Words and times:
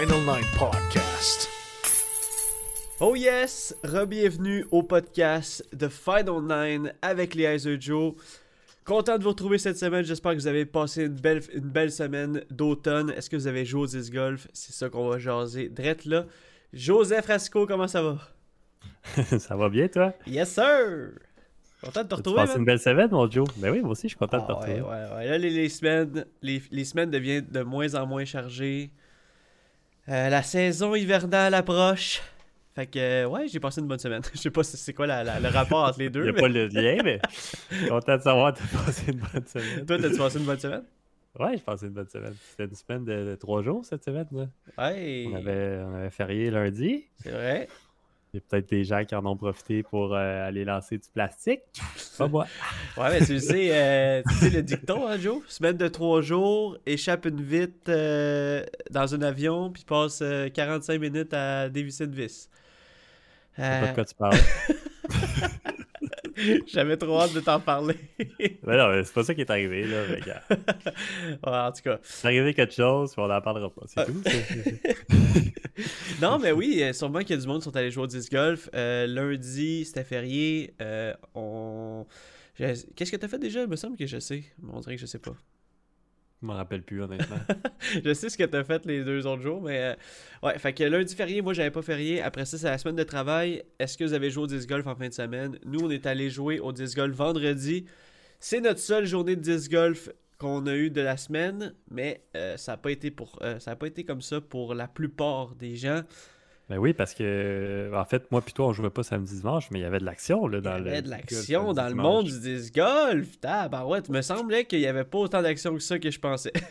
Final 0.00 0.20
Nine 0.20 0.46
Podcast. 0.58 1.46
Oh 3.00 3.14
yes! 3.14 3.74
Re-bienvenue 3.84 4.64
au 4.70 4.82
podcast 4.82 5.62
The 5.78 5.88
Final 5.90 6.40
Nine 6.42 6.94
avec 7.02 7.34
les 7.34 7.42
Heiser 7.44 7.76
Joe. 7.78 8.14
Content 8.86 9.18
de 9.18 9.24
vous 9.24 9.28
retrouver 9.30 9.58
cette 9.58 9.76
semaine. 9.76 10.02
J'espère 10.02 10.32
que 10.32 10.38
vous 10.38 10.46
avez 10.46 10.64
passé 10.64 11.04
une 11.04 11.14
belle, 11.16 11.42
une 11.52 11.68
belle 11.68 11.92
semaine 11.92 12.42
d'automne. 12.50 13.10
Est-ce 13.10 13.28
que 13.28 13.36
vous 13.36 13.46
avez 13.46 13.66
joué 13.66 13.82
au 13.82 13.86
disc 13.86 14.10
golf? 14.10 14.48
C'est 14.54 14.72
ça 14.72 14.88
qu'on 14.88 15.06
va 15.10 15.18
jaser. 15.18 15.68
Drette 15.68 16.06
là. 16.06 16.24
Joseph 16.72 17.26
Rasco, 17.26 17.66
comment 17.66 17.88
ça 17.88 18.02
va? 18.02 18.18
ça 19.38 19.54
va 19.56 19.68
bien 19.68 19.86
toi? 19.88 20.14
Yes 20.26 20.50
sir! 20.54 21.10
Content 21.82 22.04
de 22.04 22.08
te 22.08 22.14
Tu 22.14 22.14
retrouver. 22.14 22.36
passes 22.36 22.48
man? 22.50 22.58
une 22.60 22.64
belle 22.64 22.80
semaine 22.80 23.10
mon 23.10 23.30
Joe? 23.30 23.46
Ben 23.58 23.70
oui, 23.70 23.80
moi 23.80 23.90
aussi 23.90 24.02
je 24.04 24.08
suis 24.10 24.16
content 24.18 24.38
de 24.38 24.46
te 24.46 24.52
Ah, 24.52 24.54
retrouver. 24.54 24.80
ouais, 24.80 24.88
ouais, 24.88 25.14
ouais. 25.16 25.26
Là, 25.28 25.36
les, 25.38 25.50
les 25.50 25.68
semaines, 25.68 26.24
les, 26.40 26.62
les 26.70 26.84
semaines 26.84 27.10
deviennent 27.10 27.46
de 27.50 27.60
moins 27.62 27.94
en 27.96 28.06
moins 28.06 28.24
chargées. 28.24 28.90
Euh, 30.10 30.28
la 30.28 30.42
saison 30.42 30.94
hivernale 30.94 31.54
approche. 31.54 32.20
Fait 32.74 32.86
que, 32.86 32.98
euh, 32.98 33.26
ouais, 33.28 33.46
j'ai 33.48 33.60
passé 33.60 33.80
une 33.80 33.86
bonne 33.86 33.98
semaine. 33.98 34.22
Je 34.34 34.38
sais 34.38 34.50
pas 34.50 34.62
si 34.62 34.76
c'est 34.76 34.92
quoi 34.92 35.06
la- 35.06 35.22
la- 35.24 35.40
le 35.40 35.48
rapport 35.48 35.84
entre 35.88 35.98
les 35.98 36.06
Il 36.06 36.10
deux. 36.10 36.22
n'y 36.24 36.28
a 36.30 36.32
mais- 36.32 36.40
pas 36.40 36.48
le 36.48 36.66
lien, 36.66 36.98
mais 37.04 37.20
content 37.88 38.16
de 38.16 38.22
savoir 38.22 38.52
que 38.54 38.58
tu 38.58 38.64
as 38.76 38.78
passé 38.84 39.12
une 39.12 39.18
bonne 39.20 39.46
semaine. 39.46 39.86
Toi, 39.86 39.98
t'as-tu 39.98 40.16
passé 40.18 40.38
une 40.38 40.44
bonne 40.46 40.58
semaine? 40.58 40.82
Ouais, 41.38 41.52
j'ai 41.56 41.62
passé 41.62 41.86
une 41.86 41.92
bonne 41.92 42.08
semaine. 42.08 42.34
C'était 42.50 42.64
une 42.64 42.74
semaine 42.74 43.04
de, 43.04 43.30
de 43.30 43.34
trois 43.36 43.62
jours 43.62 43.84
cette 43.84 44.02
semaine. 44.04 44.26
là. 44.32 44.46
Ouais, 44.78 45.26
On, 45.30 45.36
avait, 45.36 45.78
on 45.84 45.94
avait 45.94 46.10
férié 46.10 46.50
lundi. 46.50 47.04
c'est 47.22 47.30
vrai. 47.30 47.68
Il 48.32 48.36
y 48.36 48.38
a 48.38 48.42
peut-être 48.48 48.68
des 48.68 48.84
gens 48.84 49.04
qui 49.04 49.14
en 49.16 49.26
ont 49.26 49.36
profité 49.36 49.82
pour 49.82 50.14
euh, 50.14 50.46
aller 50.46 50.64
lancer 50.64 50.98
du 50.98 51.08
plastique. 51.12 51.62
Pas 52.18 52.28
moi. 52.28 52.46
Ouais, 52.96 53.10
mais 53.10 53.26
tu 53.26 53.34
le 53.34 53.40
sais, 53.40 53.70
euh, 53.72 54.22
tu 54.28 54.34
sais 54.34 54.50
le 54.50 54.62
dicton, 54.62 55.08
hein, 55.08 55.18
Joe? 55.18 55.42
Semaine 55.48 55.76
de 55.76 55.88
trois 55.88 56.20
jours, 56.20 56.78
échappe 56.86 57.26
une 57.26 57.42
vite 57.42 57.88
euh, 57.88 58.64
dans 58.90 59.14
un 59.14 59.22
avion, 59.22 59.70
puis 59.70 59.84
passe 59.84 60.20
euh, 60.22 60.48
45 60.48 61.00
minutes 61.00 61.34
à 61.34 61.68
dévisser 61.68 62.04
une 62.04 62.14
vis. 62.14 62.48
Je 63.56 63.62
sais 63.62 63.80
pas 63.80 63.86
de 63.88 63.94
quoi 63.94 64.04
tu 64.04 64.14
parles. 64.14 64.38
J'avais 66.66 66.96
trop 66.96 67.20
hâte 67.20 67.32
de 67.34 67.40
t'en 67.40 67.60
parler. 67.60 67.96
mais 68.18 68.58
non, 68.76 68.88
mais 68.90 69.04
c'est 69.04 69.12
pas 69.14 69.24
ça 69.24 69.34
qui 69.34 69.40
est 69.42 69.50
arrivé. 69.50 69.84
Là, 69.84 70.02
mais 70.08 70.20
regarde. 70.20 70.42
Ouais, 71.46 71.52
en 71.58 71.72
tout 71.72 71.82
cas. 71.82 71.98
C'est 72.02 72.26
arrivé 72.28 72.54
quelque 72.54 72.74
chose, 72.74 73.12
puis 73.12 73.22
on 73.22 73.28
n'en 73.28 73.40
parlera 73.40 73.70
pas. 73.70 73.82
C'est 73.86 74.00
Ah. 74.00 74.04
tout. 74.06 74.22
Non, 76.20 76.38
mais 76.38 76.52
oui, 76.52 76.82
euh, 76.82 76.92
sûrement 76.92 77.20
qu'il 77.20 77.30
y 77.30 77.38
a 77.38 77.42
du 77.42 77.46
monde 77.46 77.58
qui 77.60 77.64
sont 77.64 77.76
allés 77.76 77.90
jouer 77.90 78.04
au 78.04 78.06
disc 78.06 78.30
golf. 78.30 78.68
Euh, 78.74 79.06
lundi, 79.06 79.84
c'était 79.84 80.04
férié. 80.04 80.74
Euh, 80.82 81.14
on... 81.34 82.06
je- 82.58 82.84
Qu'est-ce 82.94 83.10
que 83.10 83.16
t'as 83.16 83.28
fait 83.28 83.38
déjà? 83.38 83.62
Il 83.62 83.68
me 83.68 83.76
semble 83.76 83.96
que 83.96 84.06
je 84.06 84.18
sais. 84.18 84.44
Mais 84.62 84.70
on 84.74 84.80
dirait 84.80 84.96
que 84.96 85.00
je 85.00 85.06
sais 85.06 85.18
pas. 85.18 85.34
Je 86.40 86.46
m'en 86.46 86.54
rappelle 86.54 86.82
plus, 86.82 87.02
honnêtement. 87.02 87.36
je 88.04 88.14
sais 88.14 88.30
ce 88.30 88.38
que 88.38 88.44
t'as 88.44 88.64
fait 88.64 88.86
les 88.86 89.04
deux 89.04 89.26
autres 89.26 89.42
jours, 89.42 89.60
mais... 89.60 89.78
euh, 89.78 89.94
Ouais, 90.42 90.58
fait 90.58 90.72
que 90.72 90.84
lundi 90.84 91.14
férié, 91.14 91.42
moi, 91.42 91.52
j'avais 91.52 91.70
pas 91.70 91.82
férié. 91.82 92.22
Après 92.22 92.46
ça, 92.46 92.56
c'est 92.56 92.66
la 92.70 92.78
semaine 92.78 92.96
de 92.96 93.02
travail. 93.02 93.62
Est-ce 93.78 93.98
que 93.98 94.04
vous 94.04 94.14
avez 94.14 94.30
joué 94.30 94.44
au 94.44 94.46
disc 94.46 94.66
golf 94.66 94.86
en 94.86 94.94
fin 94.96 95.08
de 95.08 95.12
semaine? 95.12 95.58
Nous, 95.66 95.80
on 95.80 95.90
est 95.90 96.06
allés 96.06 96.30
jouer 96.30 96.58
au 96.58 96.72
disc 96.72 96.96
golf 96.96 97.14
vendredi. 97.14 97.84
C'est 98.38 98.60
notre 98.60 98.80
seule 98.80 99.04
journée 99.04 99.36
de 99.36 99.42
disc 99.42 99.70
golf 99.70 100.08
qu'on 100.38 100.66
a 100.66 100.74
eu 100.74 100.88
de 100.90 101.02
la 101.02 101.18
semaine, 101.18 101.74
mais 101.90 102.24
euh, 102.34 102.56
ça 102.56 102.72
n'a 102.72 102.76
pas 102.78 102.88
euh, 102.90 103.58
pas 103.76 103.86
été 103.86 104.04
comme 104.04 104.22
ça 104.22 104.40
pour 104.40 104.74
la 104.74 104.88
plupart 104.88 105.54
des 105.56 105.76
gens. 105.76 106.00
Ben 106.70 106.78
oui, 106.78 106.92
parce 106.94 107.14
que, 107.14 107.90
en 107.92 108.04
fait, 108.04 108.30
moi 108.30 108.40
puis 108.42 108.54
toi, 108.54 108.68
on 108.68 108.72
jouait 108.72 108.90
pas 108.90 109.02
samedi 109.02 109.40
dimanche, 109.40 109.68
mais 109.72 109.80
il 109.80 109.82
y 109.82 109.84
avait 109.84 109.98
de 109.98 110.04
l'action 110.04 110.46
là, 110.46 110.58
Il 110.58 110.60
y 110.60 110.62
dans 110.62 110.78
le. 110.78 110.88
avait 110.88 111.02
de 111.02 111.10
l'action 111.10 111.72
dans 111.72 111.88
le 111.88 111.96
monde 111.96 112.26
du 112.26 112.38
disc 112.38 112.72
golf. 112.72 113.40
Tabarouette, 113.40 114.08
me 114.08 114.22
semblait 114.22 114.64
qu'il 114.66 114.78
y 114.78 114.86
avait 114.86 115.02
pas 115.02 115.18
autant 115.18 115.42
d'action 115.42 115.74
que 115.74 115.80
ça 115.80 115.98
que 115.98 116.10
je 116.10 116.20
pensais. 116.20 116.52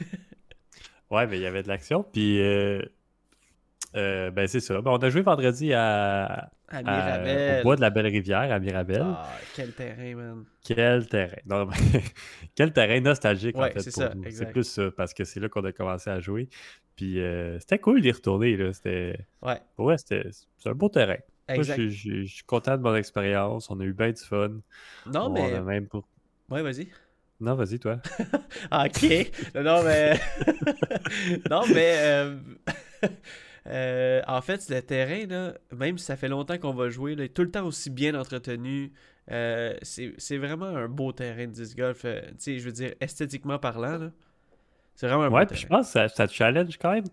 Ouais, 1.11 1.25
mais 1.25 1.37
il 1.37 1.41
y 1.41 1.47
avait 1.47 1.63
de 1.63 1.67
l'action. 1.67 2.03
Puis, 2.03 2.39
euh, 2.39 2.83
euh, 3.95 4.29
ben 4.29 4.47
c'est 4.47 4.59
ça. 4.59 4.79
Ben, 4.79 4.91
on 4.91 4.97
a 4.97 5.09
joué 5.09 5.21
vendredi 5.21 5.73
à, 5.73 6.51
À 6.67 6.81
au 6.81 7.63
bois 7.63 7.75
de 7.75 7.81
la 7.81 7.89
Belle 7.89 8.05
Rivière, 8.05 8.51
à 8.51 8.59
Mirabel. 8.59 9.01
Ah, 9.03 9.27
quel 9.55 9.73
terrain, 9.73 10.15
man. 10.15 10.45
Quel 10.63 11.07
terrain. 11.07 11.37
Non, 11.47 11.65
mais 11.65 11.75
quel 12.55 12.71
terrain 12.73 12.99
nostalgique, 13.01 13.57
Ouais, 13.57 13.69
en 13.69 13.73
fait, 13.73 13.79
c'est 13.79 13.91
pour 13.91 14.03
ça, 14.03 14.13
nous. 14.13 14.23
exact. 14.23 14.45
C'est 14.45 14.51
plus 14.51 14.63
ça, 14.65 14.91
parce 14.95 15.15
que 15.15 15.23
c'est 15.23 15.39
là 15.39 15.49
qu'on 15.49 15.65
a 15.65 15.71
commencé 15.71 16.11
à 16.11 16.19
jouer. 16.19 16.47
Puis, 16.99 17.21
euh, 17.21 17.57
c'était 17.59 17.79
cool 17.79 18.01
d'y 18.01 18.11
retourner, 18.11 18.57
là. 18.57 18.73
C'était... 18.73 19.25
Ouais, 19.41 19.61
Ouais, 19.77 19.97
c'était... 19.97 20.27
C'est 20.57 20.67
un 20.69 20.73
beau 20.73 20.89
terrain. 20.89 21.15
Exact. 21.47 21.79
je 21.81 21.87
suis- 21.87 22.11
je 22.19 22.21
je 22.25 22.33
suis 22.35 22.43
content 22.43 22.75
de 22.75 22.81
mon 22.83 22.93
expérience. 22.93 23.69
On 23.71 23.79
a 23.79 23.83
eu 23.85 23.93
bien 23.93 24.11
du 24.11 24.21
fun. 24.21 24.49
Non, 25.05 25.27
On 25.27 25.29
mais. 25.29 25.53
a 25.53 25.61
même 25.61 25.87
pour... 25.87 26.05
Ouais, 26.49 26.61
vas-y. 26.61 26.89
Non, 27.39 27.55
vas-y, 27.55 27.79
toi. 27.79 28.01
Ah, 28.69 28.87
ok. 28.87 29.31
Non, 29.55 29.81
mais. 29.83 30.19
non, 31.49 31.61
mais. 31.73 31.95
euh, 31.99 32.35
euh, 33.67 34.21
en 34.27 34.41
fait, 34.41 34.67
le 34.69 34.81
terrain, 34.81 35.25
là, 35.25 35.53
même 35.73 35.97
si 35.97 36.03
ça 36.03 36.17
fait 36.17 36.27
longtemps 36.27 36.57
qu'on 36.57 36.73
va 36.73 36.89
jouer, 36.89 37.15
là, 37.15 37.23
est 37.23 37.29
tout 37.33 37.43
le 37.43 37.51
temps 37.51 37.65
aussi 37.65 37.89
bien 37.89 38.13
entretenu. 38.13 38.91
C'est 39.29 40.13
c'est 40.17 40.37
vraiment 40.37 40.65
un 40.65 40.89
beau 40.89 41.13
terrain 41.13 41.45
de 41.47 41.51
disc 41.53 41.77
golf. 41.77 42.01
tu 42.01 42.09
sais, 42.39 42.59
je 42.59 42.65
veux 42.65 42.71
dire, 42.73 42.93
esthétiquement 42.99 43.57
parlant, 43.57 43.97
là. 43.97 44.11
C'est 44.99 45.07
vraiment 45.07 45.23
un 45.23 45.31
Ouais, 45.31 45.45
puis 45.45 45.55
je 45.57 45.65
pense 45.65 45.87
que 45.87 45.91
ça, 45.93 46.09
ça 46.09 46.27
te 46.27 46.33
challenge 46.33 46.77
quand 46.77 46.91
même. 46.91 47.05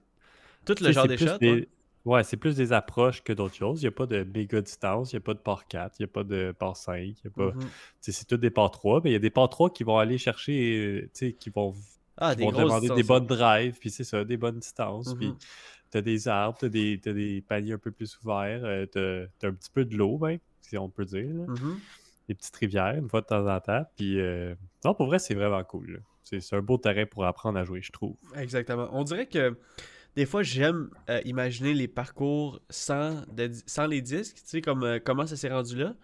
Tout 0.65 0.75
Tu 0.75 0.83
le 0.83 0.89
sais, 0.89 0.93
genre 0.95 1.07
des 1.07 1.15
plus 1.15 1.29
shots. 1.29 1.39
des- 1.39 1.51
ouais. 1.53 1.69
Ouais, 2.05 2.25
c'est 2.25 2.37
plus 2.37 2.57
des 2.57 2.73
approches 2.73 3.23
que 3.23 3.33
d'autres 3.33 3.55
choses. 3.55 3.81
Il 3.81 3.85
n'y 3.85 3.89
a 3.89 3.93
pas 3.93 4.07
de 4.07 4.25
méga 4.25 4.61
distance, 4.61 5.13
il 5.13 5.17
n'y 5.17 5.19
a 5.19 5.21
pas 5.21 5.35
de 5.35 5.39
par 5.39 5.69
4, 5.69 5.95
il 6.01 6.03
n'y 6.03 6.05
a 6.07 6.13
pas 6.13 6.25
de 6.25 6.53
par 6.59 6.77
5, 6.77 6.99
il 7.01 7.15
y 7.25 7.27
a 7.29 7.31
pas... 7.31 7.53
Mhm. 7.53 7.61
tu 7.61 7.67
sais, 8.01 8.11
C'est 8.13 8.25
tout 8.27 8.37
des 8.39 8.51
par 8.51 8.73
3, 8.73 9.01
mais 9.05 9.11
il 9.11 9.13
y 9.13 9.17
a 9.17 9.21
des 9.21 9.31
par 9.31 9.49
3 9.49 9.71
qui 9.71 9.85
vont 9.85 9.99
aller 9.99 10.19
chercher, 10.19 11.05
tu 11.15 11.19
sais, 11.29 11.33
qui 11.33 11.51
vont, 11.51 11.75
Ah, 12.17 12.33
qui 12.33 12.39
des 12.39 12.45
vont 12.51 12.51
demander 12.63 12.89
des 12.91 13.03
bonnes 13.05 13.27
drives, 13.27 13.79
puis 13.79 13.91
c'est 13.91 14.03
ça, 14.05 14.25
des 14.25 14.37
bonnes 14.37 14.59
distances. 14.59 15.15
Puis 15.15 15.29
Mhm. 15.29 15.37
t'as 15.93 16.01
des 16.01 16.27
arbres, 16.27 16.59
t'as 16.59 16.69
des, 16.69 17.01
t'as 17.01 17.13
des 17.13 17.41
paniers 17.41 17.75
un 17.75 17.79
peu 17.79 17.93
plus 17.93 18.19
ouverts, 18.21 18.65
euh, 18.65 18.87
t'as 18.87 19.27
t'as 19.39 19.49
un 19.49 19.53
petit 19.55 19.71
peu 19.71 19.85
de 19.85 19.97
l'eau, 19.97 20.19
ben, 20.19 20.39
si 20.61 20.77
on 20.77 20.89
peut 20.89 21.05
dire. 21.05 21.33
là. 21.33 21.45
Mhm. 21.47 21.79
Des 22.29 22.35
petites 22.35 22.57
rivières, 22.57 22.97
une 22.97 23.09
fois 23.09 23.21
de 23.21 23.27
temps 23.27 23.47
en 23.49 23.61
temps. 23.61 23.85
Puis, 23.97 24.19
euh, 24.21 24.57
non, 24.85 24.95
pour 24.95 25.07
vrai, 25.07 25.21
c'est 25.21 25.35
vraiment 25.35 25.63
cool. 25.63 25.93
là. 25.93 25.99
C'est 26.29 26.57
un 26.57 26.61
beau 26.63 26.77
terrain 26.79 27.07
pour 27.07 27.25
apprendre 27.25 27.59
à 27.59 27.65
jouer, 27.65 27.81
je 27.83 27.93
trouve. 27.93 28.17
Exactement. 28.37 28.89
On 28.93 29.05
dirait 29.05 29.27
que 29.27 29.57
des 30.17 30.27
fois, 30.27 30.43
j'aime 30.43 30.91
euh, 31.11 31.21
imaginer 31.25 31.75
les 31.75 31.89
parcours 31.89 32.61
sans, 32.71 33.23
de- 33.33 33.51
sans 33.67 33.87
les 33.87 34.01
disques, 34.03 34.37
tu 34.37 34.43
sais, 34.47 34.61
comme 34.61 34.83
euh, 34.83 34.99
comment 35.03 35.27
ça 35.27 35.37
s'est 35.37 35.51
rendu 35.51 35.77
là. 35.77 35.95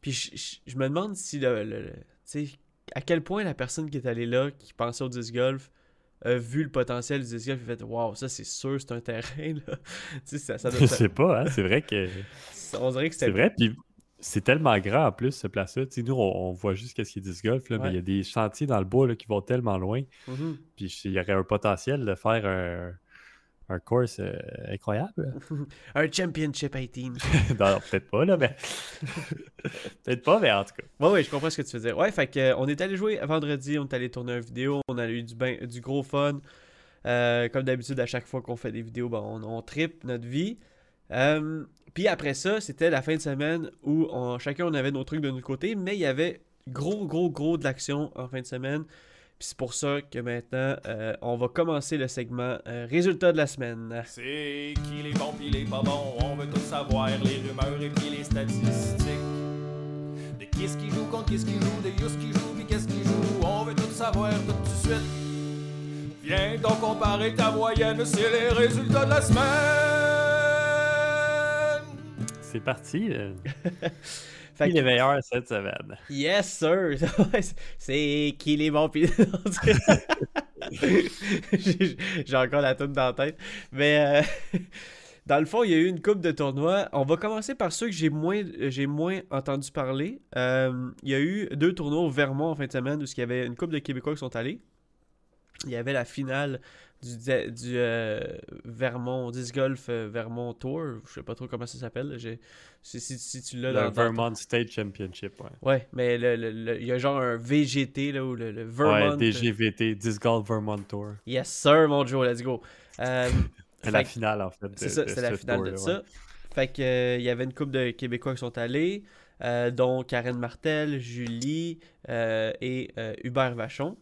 Puis 0.00 0.12
je, 0.12 0.30
je- 0.36 0.56
je 0.72 0.76
me 0.78 0.88
demande 0.88 1.14
si 1.16 1.38
le, 1.40 1.62
le- 1.64 1.82
le- 1.82 1.90
tu 1.92 2.46
sais, 2.46 2.48
à 2.94 3.00
quel 3.02 3.22
point 3.22 3.44
la 3.44 3.54
personne 3.54 3.90
qui 3.90 3.98
est 3.98 4.06
allée 4.06 4.26
là, 4.26 4.50
qui 4.50 4.72
pensait 4.72 5.04
au 5.04 5.08
disc 5.08 5.34
golf, 5.34 5.70
a 6.24 6.34
vu 6.34 6.62
le 6.62 6.70
potentiel 6.70 7.20
du 7.22 7.26
disc 7.28 7.46
golf 7.48 7.60
et 7.62 7.64
fait 7.76 7.82
Waouh, 7.82 8.14
ça 8.14 8.28
c'est 8.28 8.44
sûr, 8.44 8.80
c'est 8.80 8.92
un 8.92 9.00
terrain. 9.02 9.52
Là. 9.66 9.76
tu 9.76 10.20
sais, 10.24 10.38
ça, 10.38 10.56
ça 10.58 10.70
doit- 10.70 10.80
Je 10.80 10.86
sais 10.86 11.08
pas, 11.08 11.42
hein, 11.42 11.46
c'est 11.50 11.62
vrai 11.62 11.82
que. 11.82 12.08
on 12.78 12.90
dirait 12.92 13.10
que 13.10 13.16
C'est 13.16 13.30
vrai, 13.30 13.52
puis 13.56 13.74
c'est 14.20 14.42
tellement 14.42 14.78
grand 14.78 15.06
en 15.06 15.12
plus, 15.12 15.32
ce 15.32 15.46
place-là. 15.46 15.84
Nous, 15.96 16.14
on, 16.14 16.48
on 16.48 16.52
voit 16.52 16.74
juste 16.74 16.94
qu'est-ce 16.94 17.12
qui 17.12 17.18
est 17.18 17.22
disc 17.22 17.44
golf, 17.44 17.68
là, 17.70 17.78
mais 17.78 17.90
il 17.90 17.94
y 17.94 17.98
a 17.98 18.02
des 18.02 18.22
chantiers 18.22 18.66
dans 18.66 18.78
le 18.78 18.84
bois 18.84 19.06
là, 19.06 19.16
qui 19.16 19.26
vont 19.26 19.40
tellement 19.40 19.78
loin. 19.78 20.02
Mhm. 20.28 20.58
Puis 20.76 21.00
il 21.04 21.12
y 21.12 21.20
aurait 21.20 21.32
un 21.32 21.42
potentiel 21.42 22.04
de 22.04 22.14
faire 22.14 22.46
un, 22.46 22.92
un 23.70 23.78
course 23.78 24.18
euh, 24.20 24.32
incroyable. 24.68 25.34
Un 25.94 26.10
championship 26.10 26.76
18. 26.76 27.58
non, 27.58 27.66
non, 27.74 27.78
peut-être 27.90 28.10
pas, 28.10 28.24
là, 28.24 28.36
mais. 28.36 28.56
peut-être 30.04 30.22
pas, 30.22 30.40
mais 30.40 30.50
en 30.50 30.64
tout 30.64 30.74
cas. 30.76 31.06
Ouais, 31.06 31.12
ouais, 31.12 31.22
je 31.22 31.30
comprends 31.30 31.50
ce 31.50 31.62
que 31.62 31.66
tu 31.66 31.76
veux 31.76 31.82
dire. 31.82 31.96
Ouais, 31.96 32.10
fait 32.10 32.26
que, 32.26 32.38
euh, 32.38 32.56
on 32.56 32.66
est 32.66 32.80
allé 32.80 32.96
jouer 32.96 33.18
vendredi, 33.22 33.78
on 33.78 33.84
est 33.84 33.94
allé 33.94 34.10
tourner 34.10 34.34
une 34.34 34.40
vidéo, 34.40 34.80
on 34.88 34.98
a 34.98 35.08
eu 35.08 35.22
du, 35.22 35.34
ben- 35.34 35.64
du 35.66 35.80
gros 35.80 36.02
fun. 36.02 36.40
Euh, 37.06 37.48
comme 37.48 37.62
d'habitude, 37.62 37.98
à 38.00 38.06
chaque 38.06 38.26
fois 38.26 38.42
qu'on 38.42 38.56
fait 38.56 38.72
des 38.72 38.82
vidéos, 38.82 39.08
ben, 39.08 39.20
on, 39.24 39.42
on 39.42 39.62
tripe 39.62 40.04
notre 40.04 40.26
vie. 40.26 40.58
Euh, 41.12 41.64
Puis 41.94 42.06
après 42.08 42.34
ça, 42.34 42.60
c'était 42.60 42.90
la 42.90 43.02
fin 43.02 43.14
de 43.16 43.20
semaine 43.20 43.70
où 43.82 44.06
on- 44.10 44.38
chacun 44.38 44.66
on 44.66 44.74
avait 44.74 44.90
nos 44.92 45.04
trucs 45.04 45.20
de 45.20 45.30
notre 45.30 45.42
côté, 45.46 45.74
mais 45.74 45.94
il 45.96 46.00
y 46.00 46.06
avait 46.06 46.40
gros, 46.68 47.06
gros, 47.06 47.30
gros 47.30 47.56
de 47.58 47.64
l'action 47.64 48.12
en 48.14 48.28
fin 48.28 48.40
de 48.40 48.46
semaine. 48.46 48.84
Puis 49.38 49.48
c'est 49.48 49.56
pour 49.56 49.72
ça 49.74 49.98
que 50.02 50.18
maintenant, 50.18 50.76
euh, 50.86 51.14
on 51.22 51.36
va 51.38 51.48
commencer 51.48 51.96
le 51.96 52.06
segment 52.08 52.58
euh, 52.68 52.86
résultats 52.90 53.32
de 53.32 53.38
la 53.38 53.46
semaine. 53.46 54.02
C'est 54.06 54.74
qui 54.84 55.02
les 55.02 55.12
bons 55.14 55.32
pis 55.32 55.48
les 55.50 55.64
pas 55.64 55.80
bons, 55.82 56.14
on 56.22 56.36
veut 56.36 56.46
tout 56.46 56.60
savoir, 56.60 57.08
les 57.08 57.36
rumeurs 57.48 57.82
et 57.82 57.88
puis 57.88 58.10
les 58.16 58.22
statistiques. 58.24 59.06
De 60.38 60.44
qui 60.44 60.64
est-ce 60.64 60.76
qui 60.76 60.90
joue 60.90 61.06
contre 61.06 61.24
qui 61.26 61.36
est-ce 61.36 61.46
qui 61.46 61.54
joue, 61.54 61.80
de 61.82 61.88
Yus 61.88 62.16
qui 62.20 62.32
joue 62.32 62.54
pis 62.58 62.66
qu'est-ce 62.66 62.86
qui 62.86 63.02
joue, 63.02 63.40
on 63.46 63.64
veut 63.64 63.74
tout 63.74 63.90
savoir 63.90 64.30
tout 64.32 64.52
de 64.52 64.88
suite. 64.88 65.10
Viens 66.22 66.56
donc 66.62 66.78
comparer 66.80 67.34
ta 67.34 67.50
moyenne, 67.50 68.04
c'est 68.04 68.30
les 68.30 68.48
résultats 68.50 69.06
de 69.06 69.10
la 69.10 69.22
semaine. 69.22 70.19
C'est 72.50 72.60
parti. 72.60 73.08
euh. 73.12 73.32
Fait 74.54 74.68
Qui 74.68 74.74
que- 74.74 74.78
est 74.78 74.82
meilleur 74.82 75.18
cette 75.22 75.48
semaine? 75.48 75.96
Yes, 76.10 76.52
sir! 76.58 76.96
C'est- 77.78 78.34
qui 78.38 78.56
les 78.56 78.70
bons 78.70 78.90
J'ai 80.72 81.96
j'ai 82.26 82.36
encore 82.36 82.60
la 82.60 82.74
toune 82.74 82.92
dans 82.92 83.06
la 83.06 83.12
tête. 83.12 83.38
Mais 83.72 84.22
euh, 84.54 84.58
dans 85.26 85.38
le 85.40 85.46
fond, 85.46 85.62
il 85.64 85.70
y 85.70 85.74
a 85.74 85.78
eu 85.78 85.86
une 85.86 86.02
coupe 86.02 86.20
de 86.20 86.30
tournois. 86.30 86.88
On 86.92 87.04
va 87.04 87.16
commencer 87.16 87.54
par 87.54 87.72
ceux 87.72 87.86
que 87.86 87.92
j'ai 87.92 88.10
moins, 88.10 88.42
j'ai 88.68 88.86
moins 88.86 89.20
entendu 89.30 89.70
parler. 89.70 90.20
Euh, 90.36 90.90
il 91.02 91.08
y 91.10 91.14
a 91.14 91.20
eu 91.20 91.48
deux 91.52 91.72
tournois 91.74 92.00
au 92.00 92.10
Vermont 92.10 92.50
en 92.50 92.54
fin 92.54 92.66
de 92.66 92.72
semaine 92.72 93.00
où 93.02 93.04
il 93.06 93.18
y 93.18 93.22
avait 93.22 93.46
une 93.46 93.56
coupe 93.56 93.70
de 93.70 93.78
Québécois 93.78 94.12
qui 94.12 94.18
sont 94.18 94.34
allés. 94.36 94.60
Il 95.64 95.70
y 95.70 95.76
avait 95.76 95.92
la 95.92 96.04
finale 96.04 96.60
du, 97.02 97.16
du 97.52 97.78
euh, 97.78 98.20
Vermont 98.64 99.30
Disc 99.30 99.54
Golf 99.54 99.86
euh, 99.88 100.08
Vermont 100.12 100.52
Tour. 100.54 101.00
Je 101.06 101.12
sais 101.14 101.22
pas 101.22 101.34
trop 101.34 101.46
comment 101.48 101.66
ça 101.66 101.78
s'appelle. 101.78 102.18
Si, 102.82 103.00
si, 103.00 103.18
si 103.18 103.42
tu 103.42 103.56
l'as 103.56 103.70
Le 103.72 103.74
dans 103.74 103.90
Vermont 103.90 104.34
State 104.34 104.70
Championship, 104.70 105.40
ouais. 105.40 105.50
Ouais, 105.62 105.88
mais 105.92 106.18
le- 106.18 106.36
le- 106.36 106.50
le- 106.50 106.80
il 106.80 106.86
y 106.86 106.92
a 106.92 106.98
genre 106.98 107.18
un 107.20 107.36
VGT, 107.36 108.12
là, 108.12 108.24
ou 108.24 108.34
le, 108.34 108.50
Vermont. 108.64 109.10
Ouais, 109.12 109.16
DGVT, 109.16 109.94
Disc 109.94 110.20
Golf 110.22 110.46
Vermont 110.48 110.78
Tour. 110.78 111.14
Yes, 111.26 111.48
sir, 111.48 111.88
mon 111.88 112.06
Joe, 112.06 112.26
let's 112.26 112.42
go. 112.42 112.60
Euh, 112.98 113.28
C'est 113.82 113.90
la 113.90 114.04
finale, 114.04 114.42
en 114.42 114.50
fait. 114.50 114.68
C'est 114.76 114.90
ça, 114.90 115.04
c'est 115.08 115.22
la 115.22 115.36
finale 115.36 115.72
de 115.72 115.76
ça. 115.76 115.98
ouais. 115.98 116.04
Fait 116.54 116.68
que, 116.68 116.82
euh, 116.82 117.16
il 117.18 117.22
y 117.22 117.30
avait 117.30 117.44
une 117.44 117.54
couple 117.54 117.70
de 117.72 117.90
Québécois 117.92 118.34
qui 118.34 118.40
sont 118.40 118.58
allés, 118.58 119.04
dont 119.72 120.02
Karen 120.02 120.36
Martel, 120.38 120.98
Julie 121.00 121.78
et 122.08 122.90
Hubert 123.24 123.54
Vachon. 123.54 123.96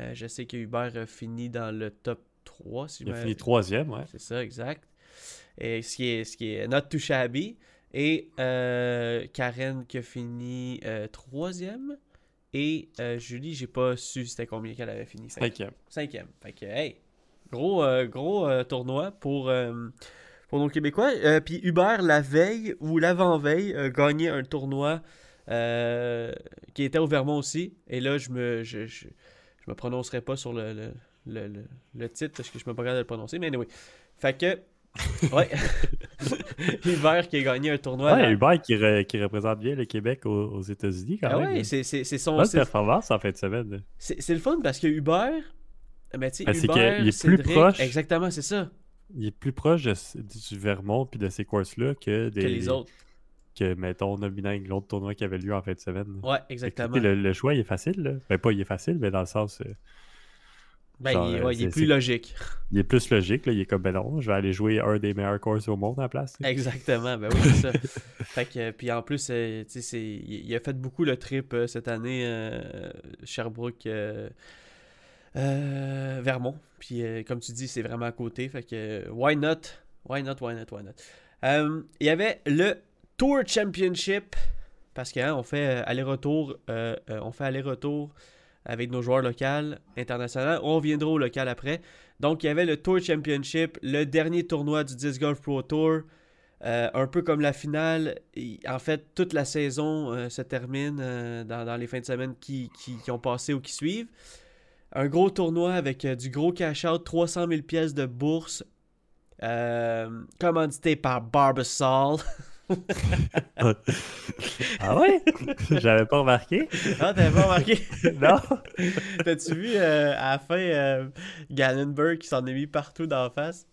Euh, 0.00 0.10
je 0.14 0.26
sais 0.26 0.46
que 0.46 0.56
Hubert 0.56 0.96
a 0.96 1.06
fini 1.06 1.48
dans 1.50 1.76
le 1.76 1.90
top 1.90 2.20
3, 2.44 2.88
si 2.88 3.02
Il 3.04 3.12
a 3.12 3.14
fini 3.14 3.36
troisième, 3.36 3.90
ouais. 3.90 4.04
C'est 4.10 4.20
ça, 4.20 4.42
exact. 4.42 4.84
Et 5.58 5.82
ce 5.82 5.96
qui 5.96 6.08
est, 6.08 6.24
ce 6.24 6.36
qui 6.36 6.54
est 6.54 6.66
not 6.66 6.82
too 6.82 6.98
shabby. 6.98 7.56
Et 7.92 8.30
euh, 8.38 9.26
Karen 9.32 9.84
qui 9.86 9.98
a 9.98 10.02
fini 10.02 10.80
euh, 10.84 11.08
troisième. 11.08 11.96
Et 12.52 12.88
euh, 13.00 13.18
Julie, 13.18 13.54
j'ai 13.54 13.66
pas 13.66 13.96
su 13.96 14.26
c'était 14.26 14.46
combien 14.46 14.74
qu'elle 14.74 14.90
avait 14.90 15.04
fini. 15.04 15.30
Cinquième. 15.30 15.72
Cinquième. 15.88 16.28
Fait 16.42 16.52
que, 16.52 16.66
hey, 16.66 16.96
gros, 17.50 17.82
euh, 17.82 18.06
gros 18.06 18.48
euh, 18.48 18.64
tournoi 18.64 19.10
pour, 19.12 19.48
euh, 19.48 19.88
pour 20.48 20.58
nos 20.58 20.68
Québécois. 20.68 21.10
Euh, 21.24 21.40
Puis 21.40 21.60
Hubert, 21.62 22.02
la 22.02 22.20
veille 22.20 22.74
ou 22.80 22.98
l'avant-veille, 22.98 23.74
a 23.74 23.88
gagné 23.90 24.28
un 24.28 24.42
tournoi 24.42 25.02
euh, 25.48 26.32
qui 26.74 26.84
était 26.84 26.98
au 26.98 27.06
Vermont 27.06 27.36
aussi. 27.38 27.74
Et 27.88 28.00
là, 28.00 28.18
je 28.18 28.30
me, 28.30 28.62
je, 28.62 28.86
je, 28.86 29.06
je 29.64 29.70
me 29.70 29.74
prononcerai 29.74 30.20
pas 30.20 30.36
sur 30.36 30.52
le, 30.52 30.72
le, 30.72 30.92
le, 31.26 31.64
le- 31.94 32.08
titre 32.08 32.34
parce 32.36 32.48
que 32.50 32.58
je 32.58 32.64
me 32.68 32.74
pas 32.74 32.82
capable 32.82 32.96
de 32.96 33.00
le 33.00 33.06
prononcer. 33.06 33.38
Mais 33.38 33.48
anyway. 33.48 33.66
Fait 34.16 34.36
que, 34.38 34.58
ouais. 35.34 35.48
Hubert 36.84 37.28
qui 37.28 37.36
a 37.36 37.42
gagné 37.42 37.70
un 37.70 37.78
tournoi. 37.78 38.12
Ouais, 38.14 38.32
Hubert 38.32 38.60
qui, 38.60 38.74
re- 38.74 39.04
qui 39.06 39.22
représente 39.22 39.60
bien 39.60 39.74
le 39.74 39.84
Québec 39.84 40.26
aux, 40.26 40.50
aux 40.52 40.62
États-Unis, 40.62 41.18
quand 41.18 41.28
Ah 41.32 41.38
même. 41.38 41.52
ouais, 41.54 41.64
c'est 41.64 41.82
c'est- 41.82 42.04
c'est 42.04 42.18
son. 42.18 42.36
Bonne 42.36 42.50
performance 42.50 43.10
en 43.10 43.18
fin 43.18 43.30
de 43.30 43.36
semaine. 43.36 43.82
C'est 43.98 44.20
c'est 44.20 44.34
le 44.34 44.40
fun 44.40 44.58
parce 44.62 44.78
que 44.78 44.86
Hubert. 44.86 45.32
Ben, 46.18 46.28
tu 46.30 46.38
sais, 46.38 46.44
Ben, 46.44 46.54
c'est 46.54 46.64
Hubert, 46.64 46.96
qu'il 46.98 47.08
est 47.08 47.24
plus 47.24 47.38
proche. 47.38 47.78
Exactement, 47.80 48.30
c'est 48.30 48.42
ça. 48.42 48.68
Il 49.14 49.26
est 49.26 49.30
plus 49.30 49.52
proche 49.52 49.84
de- 49.84 49.94
du 50.22 50.58
Vermont 50.58 51.06
puis 51.06 51.18
de 51.20 51.28
ces 51.28 51.44
courses-là 51.44 51.94
que, 51.94 52.28
des, 52.28 52.42
Que 52.42 52.46
les 52.46 52.68
autres. 52.68 52.90
Que, 53.60 53.74
mettons, 53.74 54.16
nominant 54.16 54.56
l'autre 54.66 54.86
tournoi 54.88 55.14
qui 55.14 55.22
avait 55.22 55.36
lieu 55.36 55.54
en 55.54 55.60
fin 55.60 55.74
de 55.74 55.78
semaine. 55.80 56.18
Ouais, 56.22 56.38
exactement. 56.48 56.96
Le, 56.96 57.14
le 57.14 57.32
choix, 57.34 57.52
il 57.52 57.60
est 57.60 57.64
facile. 57.64 58.02
Là. 58.02 58.12
Ben, 58.30 58.38
pas 58.38 58.52
il 58.52 58.60
est 58.62 58.64
facile, 58.64 58.96
mais 58.98 59.10
dans 59.10 59.20
le 59.20 59.26
sens. 59.26 59.60
euh, 59.60 59.74
Ben, 60.98 61.12
genre, 61.12 61.28
il, 61.28 61.36
est- 61.36 61.42
ouais, 61.42 61.54
il 61.56 61.62
est 61.64 61.68
plus 61.68 61.84
logique. 61.84 62.34
il 62.70 62.78
est 62.78 62.84
plus 62.84 63.10
logique. 63.10 63.44
Là. 63.44 63.52
Il 63.52 63.60
est 63.60 63.66
comme, 63.66 63.82
ben 63.82 63.92
non, 63.92 64.18
je 64.20 64.30
vais 64.30 64.36
aller 64.36 64.54
jouer 64.54 64.80
un 64.80 64.98
des 64.98 65.12
meilleurs 65.12 65.38
courses 65.40 65.68
au 65.68 65.76
monde 65.76 65.98
à 65.98 66.02
la 66.04 66.08
place. 66.08 66.38
Exactement, 66.42 67.18
ben 67.18 67.28
oui, 67.32 67.40
c'est 67.42 67.70
ça. 67.70 67.72
fait 68.24 68.46
que, 68.46 68.70
puis 68.70 68.90
en 68.90 69.02
plus, 69.02 69.28
euh, 69.30 69.62
tu 69.70 69.82
sais, 69.82 70.00
il, 70.02 70.54
a 70.54 70.60
fait 70.60 70.72
beaucoup 70.80 71.04
le 71.04 71.16
trip 71.18 71.52
euh, 71.52 71.66
cette 71.66 71.88
année, 71.88 72.22
euh, 72.26 72.90
Sherbrooke, 73.24 73.84
euh, 73.86 74.30
Vermont. 75.34 76.56
Puis 76.78 77.02
comme 77.26 77.40
tu 77.40 77.52
dis, 77.52 77.68
c'est 77.68 77.82
vraiment 77.82 78.06
à 78.06 78.12
côté. 78.12 78.48
Fait 78.48 78.62
que, 78.62 79.06
why 79.10 79.36
not? 79.36 79.60
Why 80.08 80.22
not, 80.22 80.36
why 80.40 80.54
not, 80.54 80.64
why 80.74 80.82
not? 80.82 80.92
Il 82.00 82.06
y 82.06 82.08
avait 82.10 82.40
le 82.46 82.74
Tour 83.20 83.42
Championship, 83.46 84.34
parce 84.94 85.12
qu'on 85.12 85.42
fait 85.42 85.66
euh, 85.66 85.82
aller-retour, 85.84 86.56
euh, 86.70 86.96
euh, 87.10 87.20
on 87.20 87.32
fait 87.32 87.44
aller-retour 87.44 88.14
avec 88.64 88.90
nos 88.90 89.02
joueurs 89.02 89.20
locaux, 89.20 89.76
internationaux. 89.98 90.58
On 90.62 90.76
reviendra 90.76 91.10
au 91.10 91.18
local 91.18 91.46
après. 91.48 91.82
Donc, 92.18 92.42
il 92.42 92.46
y 92.46 92.48
avait 92.48 92.64
le 92.64 92.78
Tour 92.78 92.98
Championship, 92.98 93.76
le 93.82 94.04
dernier 94.04 94.46
tournoi 94.46 94.84
du 94.84 94.96
Disc 94.96 95.20
Golf 95.20 95.42
Pro 95.42 95.60
Tour. 95.60 96.00
Un 96.62 97.06
peu 97.08 97.20
comme 97.20 97.42
la 97.42 97.52
finale, 97.52 98.20
en 98.66 98.78
fait, 98.78 99.14
toute 99.14 99.34
la 99.34 99.44
saison 99.44 100.30
se 100.30 100.40
termine 100.40 100.96
dans, 101.44 101.78
les 101.78 101.86
fins 101.86 102.00
de 102.00 102.06
semaine 102.06 102.34
qui, 102.40 102.70
ont 103.08 103.18
passé 103.18 103.52
ou 103.52 103.60
qui 103.60 103.74
suivent. 103.74 104.08
Un 104.94 105.08
gros 105.08 105.28
tournoi 105.28 105.74
avec 105.74 106.06
du 106.06 106.30
gros 106.30 106.52
cash-out, 106.52 107.04
300 107.04 107.48
000 107.48 107.62
pièces 107.64 107.92
de 107.92 108.06
bourse, 108.06 108.64
commandité 110.38 110.96
par 110.96 111.20
Barbasol. 111.20 112.16
Ah 114.80 114.98
ouais? 114.98 115.22
J'avais 115.70 116.06
pas 116.06 116.18
remarqué. 116.20 116.68
ah, 117.00 117.12
t'avais 117.14 117.34
pas 117.34 117.42
remarqué? 117.42 117.78
non? 118.20 118.38
T'as-tu 119.24 119.54
vu 119.54 119.72
euh, 119.76 120.12
à 120.16 120.32
la 120.32 120.38
fin 120.38 120.58
euh, 120.58 121.08
Gannonberg 121.50 122.18
qui 122.18 122.28
s'en 122.28 122.44
est 122.46 122.54
mis 122.54 122.66
partout 122.66 123.06
la 123.06 123.30
face? 123.30 123.66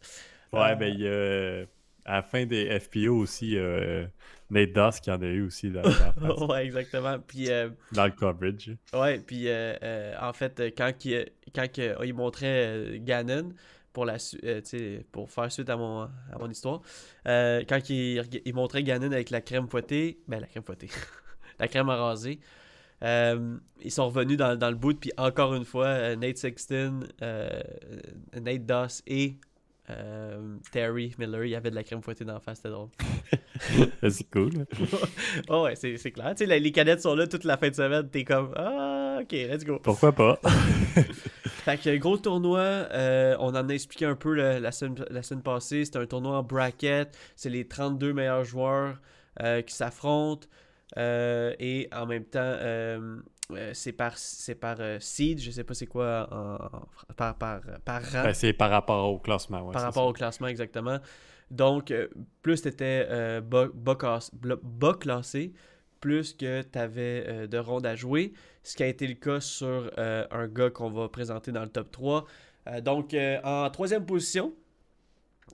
Ouais, 0.54 0.72
Euh, 0.72 0.76
ben 0.76 0.94
il 0.94 1.00
y 1.02 1.08
a. 1.08 1.66
À 2.10 2.16
la 2.18 2.24
fin 2.24 2.46
des 2.46 2.80
FPO 2.80 3.14
aussi, 3.18 3.58
euh, 3.58 4.06
Nate 4.50 4.72
Doss 4.72 5.02
qui 5.02 5.12
en 5.12 5.22
a 5.22 5.26
eu 5.26 5.42
aussi 5.42 5.70
dans, 5.70 5.82
dans 5.82 6.48
ouais, 6.50 6.66
exactement. 6.66 7.18
Puis, 7.20 7.52
euh, 7.52 7.70
dans 7.92 8.06
le 8.06 8.12
coverage. 8.12 8.72
ouais, 8.94 9.20
puis 9.20 9.50
euh, 9.50 9.76
euh, 9.84 10.14
en 10.22 10.32
fait, 10.32 10.74
quand, 10.78 11.04
il, 11.04 11.26
quand 11.54 11.68
il 11.78 12.14
montrait 12.14 12.98
Gannon 13.02 13.50
pour, 13.94 14.06
la, 14.06 14.18
euh, 14.44 14.62
pour 15.12 15.30
faire 15.32 15.52
suite 15.52 15.70
à 15.70 15.78
mon, 15.78 16.02
à 16.02 16.38
mon 16.40 16.50
histoire, 16.50 16.82
euh, 17.28 17.64
quand 17.68 17.90
il, 17.90 18.24
il 18.46 18.54
montrait 18.54 18.84
Gannon 18.84 19.12
avec 19.12 19.30
la 19.30 19.42
crème 19.42 19.68
fouettée, 19.70 20.20
ben 20.28 20.40
la 20.40 20.48
crème 20.48 20.64
fouettée, 20.64 20.90
la 21.60 21.68
crème 21.68 21.90
à 21.90 21.96
raser, 21.96 22.40
euh, 23.04 23.58
ils 23.82 23.92
sont 23.92 24.08
revenus 24.08 24.38
dans, 24.38 24.58
dans 24.58 24.70
le 24.70 24.76
bout, 24.76 25.00
puis 25.00 25.12
encore 25.18 25.54
une 25.56 25.66
fois, 25.66 25.88
euh, 25.88 26.16
Nate 26.16 26.38
Sexton, 26.38 27.02
euh, 27.22 27.62
Nate 28.40 28.66
Doss 28.66 29.04
et 29.08 29.36
Terry 30.72 31.14
Miller, 31.18 31.46
il 31.46 31.52
y 31.52 31.56
avait 31.56 31.70
de 31.70 31.76
la 31.76 31.84
crème 31.84 32.02
fouettée 32.02 32.26
dans 32.26 32.34
la 32.34 32.40
face, 32.40 32.58
c'était 32.58 32.70
drôle. 32.70 32.90
C'est 34.10 34.30
cool. 34.30 34.66
oh 35.50 35.64
ouais, 35.64 35.76
c'est 35.76 36.12
clair. 36.12 36.32
Tu 36.32 36.40
sais, 36.40 36.46
la- 36.46 36.60
les 36.60 36.72
cadettes 36.72 37.02
sont 37.02 37.16
là 37.16 37.28
toute 37.28 37.44
la 37.44 37.58
fin 37.58 37.70
de 37.70 37.76
semaine. 37.76 38.10
T'es 38.10 38.24
comme, 38.24 38.54
ah, 38.56 38.97
ok, 39.22 39.32
let's 39.32 39.64
go. 39.66 39.80
Pourquoi 39.84 40.12
pas? 40.12 40.40
Fait 41.66 41.78
que 41.78 41.96
gros 41.98 42.18
tournoi, 42.18 42.60
euh, 42.60 43.36
on 43.40 43.50
en 43.56 43.70
a 43.70 43.74
expliqué 43.74 44.06
un 44.06 44.16
peu 44.16 44.34
la, 44.34 44.72
semaine, 44.72 45.04
la 45.10 45.22
semaine 45.24 45.44
passée. 45.44 45.86
C'était 45.86 46.00
un 46.00 46.06
tournoi 46.06 46.38
en 46.38 46.44
bracket. 46.44 47.16
C'est 47.36 47.50
les 47.50 47.68
32 47.68 48.14
meilleurs 48.14 48.44
joueurs 48.46 48.98
euh, 49.42 49.62
qui 49.62 49.74
s'affrontent. 49.76 50.48
Euh, 50.98 51.54
et 51.60 51.90
en 51.94 52.06
même 52.06 52.24
temps, 52.24 52.56
c'est 53.74 53.92
par, 53.92 54.18
c'est 54.18 54.56
par 54.56 54.78
seed, 55.00 55.40
je 55.40 55.52
sais 55.52 55.64
pas 55.64 55.74
c'est 55.74 55.88
quoi 55.88 56.28
en, 56.32 56.56
en- 56.78 57.14
par, 57.16 57.36
par, 57.36 57.60
par 57.84 58.02
rang. 58.12 58.24
Ben, 58.24 58.34
c'est 58.34 58.54
par 58.54 58.70
rapport 58.70 59.10
au 59.12 59.20
classement. 59.20 59.62
Ouais, 59.62 59.74
par 59.74 59.82
c'est 59.82 59.86
rapport 59.88 60.04
ça. 60.04 60.10
au 60.10 60.14
classement 60.14 60.48
exactement. 60.48 61.00
Donc, 61.52 61.94
plus 62.42 62.62
tu 62.62 62.68
étais 62.70 63.06
bas, 63.42 63.68
bas 63.74 63.98
bas 64.64 64.94
classé, 65.00 65.54
plus 66.00 66.34
que 66.34 66.62
tu 66.62 66.80
avais 66.80 67.48
de 67.48 67.58
rondes 67.58 67.86
à 67.86 67.96
jouer, 67.96 68.34
ce 68.64 68.76
qui 68.76 68.84
a 68.84 68.88
été 68.88 69.08
le 69.08 69.14
cas 69.14 69.40
sur 69.40 69.92
euh, 69.98 70.28
un 70.30 70.48
gars 70.48 70.70
qu'on 70.70 70.90
va 70.90 71.08
présenter 71.08 71.52
dans 71.52 71.64
le 71.64 71.70
top 71.70 71.90
3. 71.92 72.26
Euh, 72.68 72.82
donc, 72.82 73.14
euh, 73.14 73.40
en 73.44 73.70
troisième 73.70 74.06
position, 74.06 74.54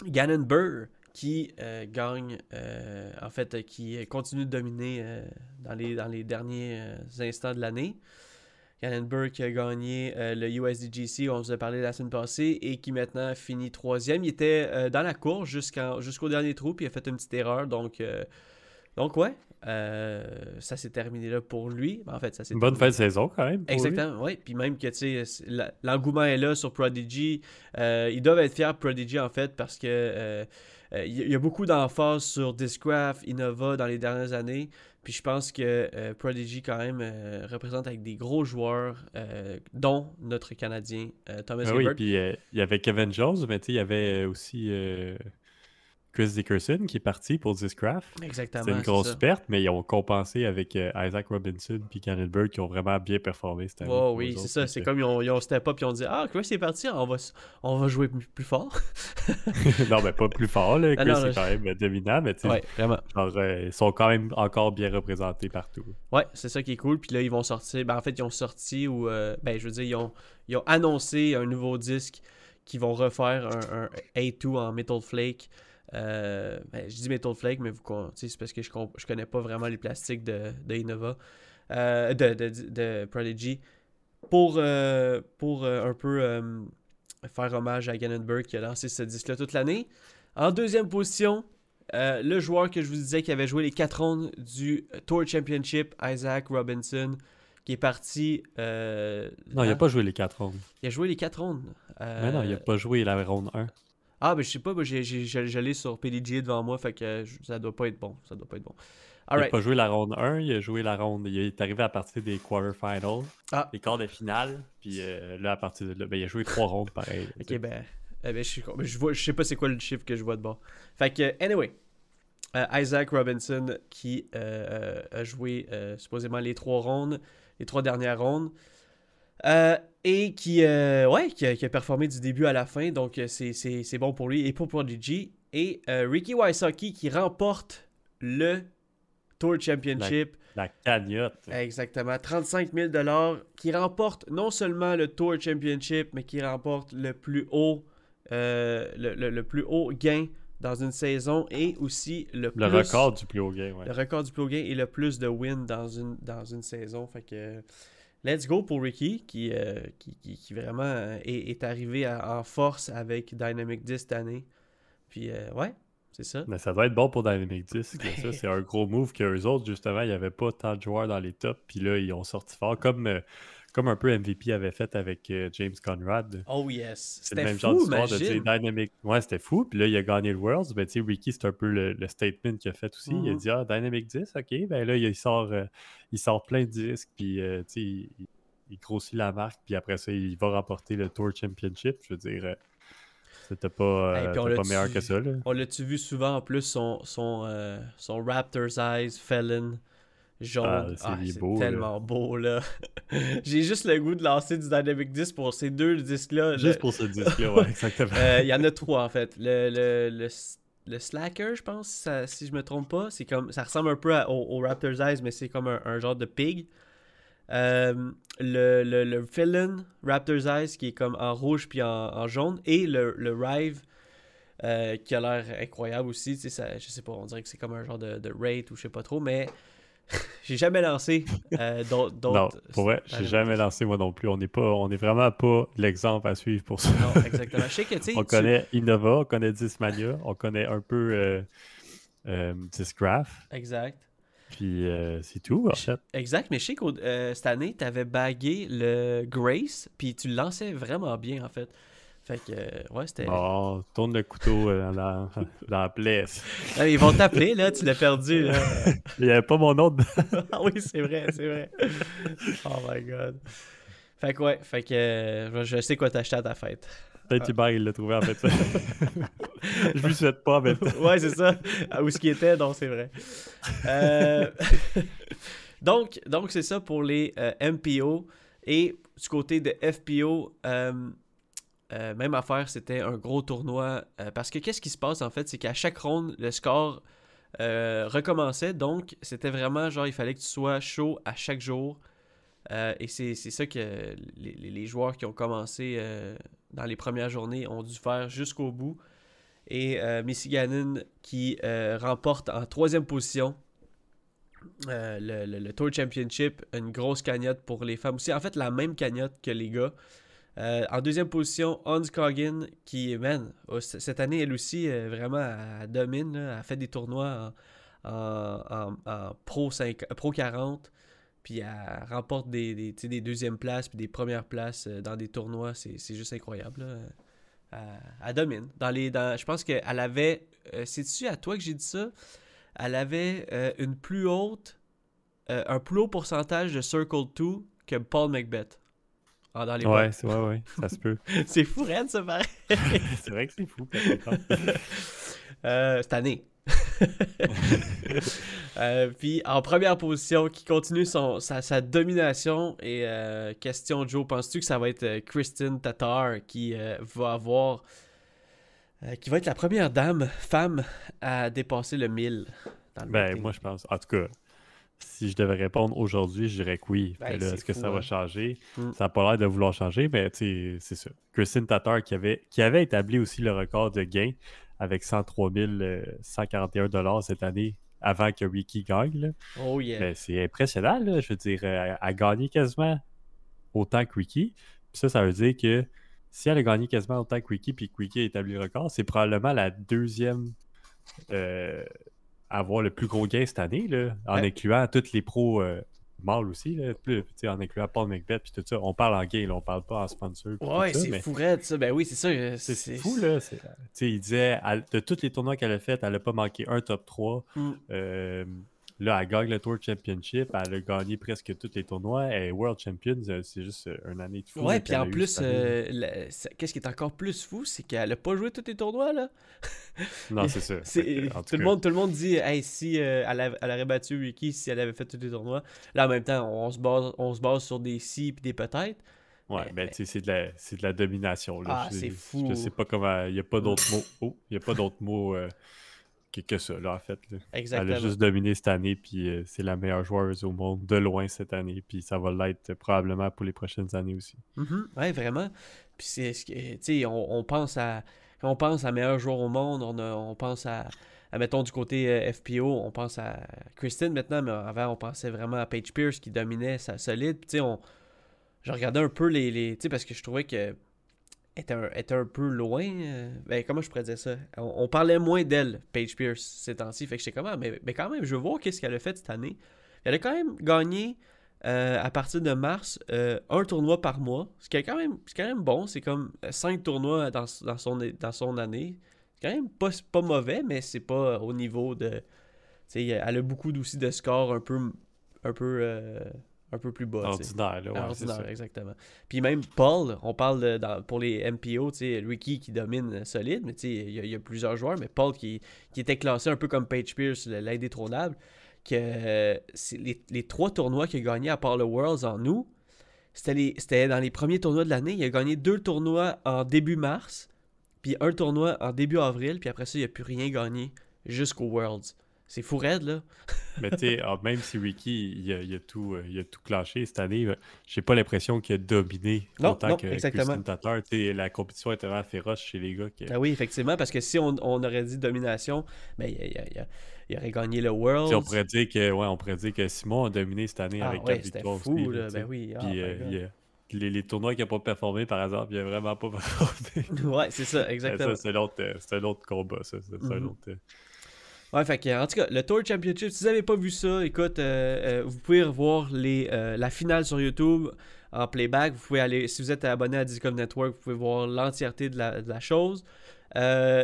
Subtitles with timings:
[0.05, 5.23] Gannon Burr, qui euh, gagne, euh, en fait, euh, qui continue de dominer euh,
[5.59, 6.97] dans, les, dans les derniers euh,
[7.27, 7.95] instants de l'année.
[8.81, 12.57] Gannon Burr qui a gagné euh, le USDGC, on vous a parlé la semaine passée,
[12.61, 14.23] et qui maintenant finit troisième.
[14.23, 17.33] Il était euh, dans la course jusqu'au dernier trou, puis il a fait une petite
[17.35, 17.67] erreur.
[17.67, 18.23] Donc, euh,
[18.97, 19.35] donc ouais,
[19.65, 20.23] euh,
[20.59, 22.01] ça s'est terminé là pour lui.
[22.07, 23.65] En fait, ça Une bonne fin de saison quand même.
[23.65, 23.73] pour.
[23.73, 24.37] Exactement, oui.
[24.43, 24.87] Puis même que,
[25.83, 27.41] l'engouement est là sur Prodigy.
[27.77, 30.45] Euh, ils doivent être fiers, Prodigy, en fait, parce que euh,
[31.05, 34.69] il y, a- beaucoup d'emphase sur Discraft, Innova dans les dernières années.
[35.03, 37.01] Puis je pense que Prodigy, quand même,
[37.51, 39.03] représente avec des gros joueurs,
[39.73, 41.09] dont notre Canadien
[41.45, 44.23] Thomas Ah oui, puis il y avait Kevin Jones, mais tu sais, il y avait
[44.25, 44.69] aussi
[46.13, 48.07] Chris Dickerson qui est parti pour Discraft.
[48.23, 48.63] Exactement.
[48.63, 49.15] C'était une c'est grosse ça.
[49.15, 52.97] perte, mais ils ont compensé avec euh, Isaac Robinson puis Cannon Bird qui ont vraiment
[52.99, 54.11] bien performé cette année.
[54.13, 54.67] Oui, c'est ça.
[54.67, 56.47] C'est que- comme ils ont, ils ont step up et ils ont dit Ah, Chris
[56.51, 57.15] est parti, on va,
[57.63, 58.77] on va jouer plus fort.
[59.89, 60.93] non, mais pas plus fort, là.
[60.97, 62.97] Ah Chris non, est je- quand même euh, dominant, mais tu sais, ouais, vraiment.
[63.15, 65.85] genre, euh, ils sont quand même encore bien représentés partout.
[66.11, 66.99] Ouais, c'est ça qui est cool.
[66.99, 67.83] Puis là, ils vont sortir.
[67.85, 69.09] Ben, en fait, ils ont sorti ou.
[69.09, 70.11] euh, ben, je veux dire, ils ont,
[70.47, 72.21] ils ont annoncé un nouveau disque
[72.65, 75.49] qu'ils vont refaire un, un A2 en Metal Flake.
[75.93, 77.81] Euh, ben, je dis Metal Flake, mais vous,
[78.15, 81.17] c'est parce que je, je connais pas vraiment les plastiques de, de Innova,
[81.71, 83.59] euh, de, de, de Prodigy.
[84.29, 86.41] Pour, euh, pour un peu
[87.33, 89.87] faire hommage à Gannonberg qui a lancé ce disque-là toute l'année.
[90.35, 91.43] En deuxième position,
[91.91, 95.93] le joueur que je vous disais qui avait joué les 4 rondes du Tour Championship,
[96.01, 97.17] Isaac Robinson,
[97.65, 98.43] qui est parti.
[98.57, 100.55] Non, il n'a pas joué les 4 rondes.
[100.81, 101.61] Il a joué les 4 rondes.
[101.99, 103.67] Mais non, il n'a pas joué la ronde 1.
[104.25, 107.75] Ah, ben je sais pas, je l'ai sur PDG devant moi, fait que ça doit
[107.75, 108.15] pas être bon.
[108.23, 108.73] Ça doit pas être bon.
[109.29, 111.27] Il n'a pas joué la ronde 1, il a joué la ronde.
[111.27, 113.69] Il est arrivé à partir des quarterfinals, Ah.
[113.73, 116.45] les quarts de finale, puis euh, là, à partir de là, ben, il a joué
[116.45, 117.27] 3 rondes pareil.
[117.37, 117.83] Ok, ben,
[118.23, 120.15] eh ben, je, suis ben, je, vois, je sais pas c'est quoi le chiffre que
[120.15, 120.61] je vois de bord.
[120.95, 121.73] Fait que, anyway,
[122.55, 127.19] euh, Isaac Robinson qui euh, a joué supposément les trois rondes,
[127.59, 128.51] les trois dernières rondes,
[129.45, 132.91] euh, et qui, euh, ouais, qui a, qui a performé du début à la fin,
[132.91, 135.31] donc euh, c'est- bon pour lui et pour Prodigy.
[135.53, 137.87] Et euh, Ricky Wysocki qui remporte
[138.19, 138.61] le
[139.39, 140.35] Tour Championship.
[140.55, 141.47] La cagnotte.
[141.51, 142.17] Exactement.
[142.17, 142.91] 35 000
[143.57, 147.83] qui remporte non seulement le Tour Championship, mais qui remporte le plus haut,
[148.31, 150.27] euh, le, le- le plus haut gain
[150.61, 153.85] dans une saison et aussi le, Le plus- record du plus haut gain, ouais.
[153.85, 156.61] le record du plus haut gain et le plus de wins dans une, dans une
[156.61, 157.05] saison.
[157.07, 157.61] Fait que
[158.23, 162.37] let's go pour Ricky qui, euh, qui, qui- qui vraiment euh, est, est arrivé à-
[162.39, 164.45] en force avec Dynamic 10 cette année.
[165.09, 165.73] Puis euh, ouais,
[166.11, 166.43] c'est ça.
[166.47, 167.97] Mais ça doit être bon pour Dynamic 10.
[167.97, 170.81] que ça, c'est un gros move qu'eux autres, justement, il n'y avait pas tant de
[170.81, 171.59] joueurs dans les tops.
[171.67, 173.19] Puis là, ils ont sorti fort, comme, euh,
[173.73, 176.43] comme un peu MVP avait fait avec euh, James Conrad.
[176.47, 177.19] Oh yes.
[177.23, 178.41] C'est le C'était même genre fou, d'histoire de dire.
[178.43, 178.91] Dynamic.
[179.03, 179.65] Ouais, c'était fou.
[179.65, 180.73] Puis là, il a gagné le Worlds.
[180.75, 183.11] Ben, tu sais, Ricky, c'est un peu le, le statement qu'il a fait aussi.
[183.11, 183.37] Il a Mhm.
[183.39, 184.67] dit Ah, Dynamic 10, ok.
[184.69, 185.65] Ben là, il sort, euh,
[186.11, 187.09] il sort plein de disques.
[187.17, 188.09] Puis, euh, tu sais, il,
[188.69, 189.59] il grossit la marque.
[189.65, 191.97] Puis après ça, il va remporter le Tour Championship.
[192.07, 192.55] Je veux dire,
[193.49, 195.19] c'était pas, Hey, euh, c'était pas meilleur que ça.
[195.19, 195.31] Là.
[195.45, 199.79] On l'a-tu vu souvent en plus, son, son, euh, son Raptor's Eyes Felon
[200.43, 200.65] jaune.
[200.67, 201.55] Ah, Ah, c'est là.
[201.57, 202.61] tellement beau, là.
[203.43, 206.57] J'ai juste le goût de lancer du Dynamic 10 pour ces deux disques-là.
[206.57, 208.09] Juste Le- pour ce disque-là, ouais, exactement.
[208.15, 209.35] Euh, Il y en a trois, en fait.
[209.37, 210.27] Le, le, le,
[210.87, 213.95] le Slacker, je pense, ça- si je me trompe pas, c'est comme ça ressemble un
[213.95, 216.67] peu à- au, au Raptor's Eyes, mais c'est comme un, un genre de pig.
[217.51, 222.27] Euh, le, le, le Felon Raptor's Eyes qui est comme en rouge puis en, en
[222.27, 223.81] jaune et le, le Rive
[224.63, 226.35] euh, qui a l'air incroyable aussi.
[226.35, 228.31] Tu sais, ça, je sais pas, on dirait que c'est comme un genre de, de
[228.33, 229.47] rate ou je sais pas trop, mais
[230.43, 231.25] j'ai jamais lancé
[231.59, 232.15] euh, d'autres.
[232.23, 233.59] non, d'autres- pour vrai, j'ai jamais 10.
[233.59, 234.27] lancé moi non plus.
[234.27, 236.89] On n'est pas, on est vraiment pas l'exemple à suivre pour ça.
[236.89, 237.63] Non, exactement.
[237.67, 241.41] Je sais que on tu- connaît Innova, on connaît Dismania, on connaît un peu euh,
[242.27, 243.97] euh, Discraft, Exact.
[244.51, 245.99] puis euh, c'est tout en fait.
[246.13, 250.35] Exact, mais je sais que cette année, tu avais bagué le Grace, puis tu le
[250.35, 251.69] lançais vraiment bien, en fait.
[252.25, 253.25] Fait que, euh, ouais, c'était...
[253.25, 255.29] Bon, tourne le couteau euh, dans, la,
[255.67, 256.25] dans la plaie.
[256.79, 258.53] Ah, ils vont t'appeler, là, tu l'as perdu, là.
[259.19, 260.45] Il n'y avait pas mon nom dedans.
[260.51, 261.69] ah oui, c'est vrai, c'est vrai.
[262.65, 263.39] Oh my God.
[264.21, 266.87] Fait que, ouais, fait que euh, je sais quoi t'acheter à ta fête.
[267.27, 268.37] Peut-être Hubert, il l'a trouvé en fait.
[269.95, 271.01] Je lui souhaite pas temps.
[271.01, 271.55] ouais, c'est ça.
[271.89, 273.09] Ah, Où ce qui était, non, c'est vrai.
[273.85, 274.49] Euh,
[275.81, 278.27] donc, donc c'est ça pour les euh, MPO.
[278.65, 281.09] Et du côté de FPO, euh,
[281.93, 284.05] euh, même affaire, c'était un gros tournoi.
[284.19, 287.03] euh, parce que qu'est-ce qui se passe en fait, c'est qu'à chaque ronde, le score
[287.59, 288.73] euh, recommençait.
[288.73, 291.99] Donc, c'était vraiment genre, il fallait que tu sois chaud à chaque jour.
[292.99, 296.01] Et c'est ça que les, joueurs qui ont commencé
[296.71, 298.97] dans les premières journées ont dû faire jusqu'au bout.
[299.67, 303.53] Et Michiganen qui remporte en troisième position
[304.87, 308.31] le Tour Championship, une grosse cagnotte pour les femmes aussi.
[308.31, 309.93] En fait, la même cagnotte que les gars.
[310.57, 315.39] Euh, en deuxième position, Hans Coggin, qui, man, oh, cette année, elle aussi, euh, vraiment,
[315.81, 316.33] elle, domine.
[316.37, 316.57] là.
[316.57, 317.53] Elle fait des tournois
[318.03, 318.95] en,
[319.45, 320.91] Pro, 5 Pro 40.
[321.43, 325.73] Puis elle remporte des, des, deuxièmes places puis des premières places euh, dans des tournois.
[325.73, 326.85] C'est juste incroyable.
[328.25, 328.69] Elle, domine.
[328.77, 330.47] Dans dans, je pense qu'elle avait.
[330.73, 332.11] euh, C'est-tu à toi que j'ai dit ça?
[332.75, 334.79] Elle avait euh, une plus haute.
[335.49, 337.45] euh, un plus haut pourcentage de Circle 2
[337.87, 338.79] que Paul Macbeth.
[339.55, 341.17] Ah, dans les Ouais, c'est ouais, ouais, ça se peut.
[341.45, 342.43] C'est fou, Red, ça paraît.
[342.69, 343.87] c'est vrai que c'est fou.
[345.65, 346.43] Euh, cette année.
[348.75, 352.75] Euh, puis en première position, qui continue son, sa, sa domination.
[352.81, 356.75] Et euh, question, Joe, penses-tu que ça va être Kristen Tatar qui
[357.15, 357.83] va avoir.
[359.21, 360.83] qui va être la première dame, femme,
[361.21, 362.47] à dépasser le 1000
[362.97, 363.85] dans le Ben, moi, je pense.
[363.89, 364.27] En tout cas,
[364.99, 367.15] si je devais répondre aujourd'hui, je dirais que oui.
[367.19, 367.91] Ben, Est-ce que ça hein.
[367.91, 368.57] va changer?
[368.77, 368.91] Mm.
[368.93, 371.09] Ça n'a pas l'air de vouloir changer, mais c'est ça.
[371.33, 374.31] Christine Tatar qui avait, qui avait établi aussi le record de gain
[374.79, 375.51] avec 103
[376.21, 379.33] 141 dollars cette année avant que Ricky gagne.
[379.61, 379.99] Oh yeah.
[379.99, 381.21] Ben, c'est impressionnant, là.
[381.21, 382.99] Je veux dire, elle a gagné quasiment
[383.73, 384.53] autant que Ricky.
[384.91, 385.85] Puis ça, ça veut dire que
[386.29, 388.91] si elle a gagné quasiment autant que Ricky, puis que Ricky a établi le record,
[388.91, 390.53] c'est probablement la deuxième
[391.31, 391.83] euh,
[392.59, 394.47] avoir le plus gros gain cette année, là, en Ouais.
[394.47, 395.81] incluant tous les pros euh,
[396.23, 398.79] mâles aussi, là, plus, en incluant Paul Macbeth, puis tout ça.
[398.81, 400.53] On parle en gain, là, on parle pas en sponsor.
[400.61, 401.77] Ouais, c'est fou, Red, ça.
[401.77, 402.29] Ben oui, c'est ça.
[402.29, 403.39] euh, C'est fou, là.
[404.01, 406.79] il disait, elle- de tous les tournois qu'elle a fait, elle a pas manqué un
[406.79, 407.43] top 3.
[407.55, 407.71] Mm.
[407.91, 408.45] Euh,
[408.99, 410.49] là, elle gagne le Tour Championship.
[410.53, 412.27] Elle a gagné presque tous les tournois.
[412.27, 413.17] Est World Champion.
[413.29, 414.61] euh, C'est juste euh, une année de fou.
[414.61, 416.25] Ouais, puis en plus, euh, la-
[416.57, 419.29] qu'est-ce qui est encore plus fou, c'est qu'elle a pas joué tous les tournois, là.
[420.31, 420.75] Non, c'est ça.
[421.47, 424.17] Tout, le monde, tout le monde dit hey, si euh, elle, avait- elle aurait battu
[424.19, 425.63] Ricky si elle avait fait tous les tournois.
[425.93, 428.53] Là, en même temps, on se base, on se base sur des si et des
[428.53, 428.99] peut-être.
[429.49, 431.61] Ouais, mais- ben, tu sais, c'est de, la- de la domination.
[431.61, 431.83] Là.
[431.85, 432.47] Ah, c'est fou.
[432.49, 433.25] Je sais pas comment.
[433.25, 434.03] Il n'y a pas d'autres mots.
[434.21, 435.47] Oh, il n'y a pas d'autres mots euh,
[436.33, 437.19] que, que ça, là, en fait.
[437.31, 437.37] là.
[437.51, 437.95] Elle Exactement.
[437.95, 441.27] a juste dominé cette année, puis euh, c'est la meilleure joueuse au monde de loin
[441.27, 444.35] cette année, puis ça va l'être euh, probablement pour les prochaines années aussi.
[444.57, 445.49] Mhm, Ouais, vraiment.
[445.97, 448.03] Puis c'est ce que, tu sais, on, on pense à,
[448.41, 450.87] quand on pense à meilleur joueur au monde, on, a- on pense à,
[451.31, 453.39] à, mettons, du côté euh, FPO, on pense à
[453.75, 457.37] Kristen maintenant, mais avant, on pensait vraiment à Paige Pierce qui dominait sa solide.
[457.37, 457.79] Puis, tu sais, on,
[458.63, 460.75] je regardais un peu les, les tu sais, parce que je trouvais que
[461.55, 461.89] était un,
[462.19, 462.83] un peu loin.
[462.83, 464.35] euh, ben, comment je pourrais dire ça?
[464.57, 467.07] On, parlait moins d'elle, Paige Pierce, ces temps-ci.
[467.07, 468.99] Fait que j'étais comme, ah, mais, mais quand même, je veux voir qu'est-ce qu'elle a
[468.99, 469.57] fait cette année.
[470.03, 471.17] Elle a quand même gagné
[471.65, 474.51] euh, à partir de mars euh, un tournoi par mois.
[474.59, 475.87] Ce qui est quand même, quand même bon.
[475.87, 478.97] C'est comme 5 tournois dans, dans, son, dans son année.
[479.33, 482.21] C'est quand même pas, pas mauvais, mais c'est pas au niveau de.
[482.87, 484.77] Sais, elle a beaucoup aussi de scores un peu,
[485.43, 486.19] un peu,
[486.73, 487.19] un peu plus bas.
[487.29, 488.93] Ordinaire, là, ouais, Ordinaire, exactement.
[489.29, 493.23] Puis même Paul, on parle de, dans- pour les MPO, tu sais, Ricky qui domine
[493.25, 495.61] solide, mais tu sais, il y, a- il y a plusieurs joueurs, mais Paul qui,
[495.91, 498.35] qui était classé un peu comme Paige Pierce, le- l'indétrônable,
[498.83, 499.57] que euh,
[499.93, 502.67] les, les trois tournois qu'il a gagnés à part le Worlds en août,
[503.33, 505.13] c'était dans les premiers tournois de l'année.
[505.13, 507.47] Il a gagné deux tournois en début mars,
[508.01, 510.91] puis un tournoi en début avril, puis après ça, il n'a plus rien gagné
[511.25, 512.15] jusqu'au Worlds.
[512.53, 513.23] C'est fou raide, là.
[513.81, 516.43] Mais tu sais, ah, même si Ricky, il a, il a tout, euh, il a
[516.43, 517.55] tout clenché cette année, euh,
[517.87, 520.61] j'ai pas l'impression qu'il a dominé Non, autant non, que exactement.
[520.61, 520.99] Tatar.
[521.11, 523.25] La compétition est tellement féroce chez les gars que...
[523.31, 525.83] Ah oui, effectivement, parce que si on, on aurait dit domination,
[526.19, 526.53] ben, il,
[527.29, 528.31] il- aurait gagné le World.
[528.35, 531.09] on pourrait dire que ouais, on pourrait dire que Simon a dominé cette année Ah
[531.09, 533.47] avec ouais, c'était fou, aussi, là, ben oui, ah, Puis euh,
[533.93, 537.35] les, les tournois qui n'ont pas performé, par exemple, il a vraiment pas performé.
[537.35, 538.35] Ouais, c'est ça, exactement.
[538.35, 539.97] c'est euh, un autre combat, ça.
[540.01, 540.45] C'est c'est un Mhm.
[540.45, 540.77] autre.
[541.73, 544.59] Ouais, fait en tout cas, le Tour Championship, si vous n'avez pas vu ça, écoute,
[544.59, 547.87] euh, euh, vous pouvez revoir euh, la finale sur YouTube
[548.31, 548.93] en playback.
[548.93, 552.11] Vous pouvez aller, si vous êtes abonné à Disc Golf Network, vous pouvez voir l'entièreté
[552.11, 553.03] de la, chose.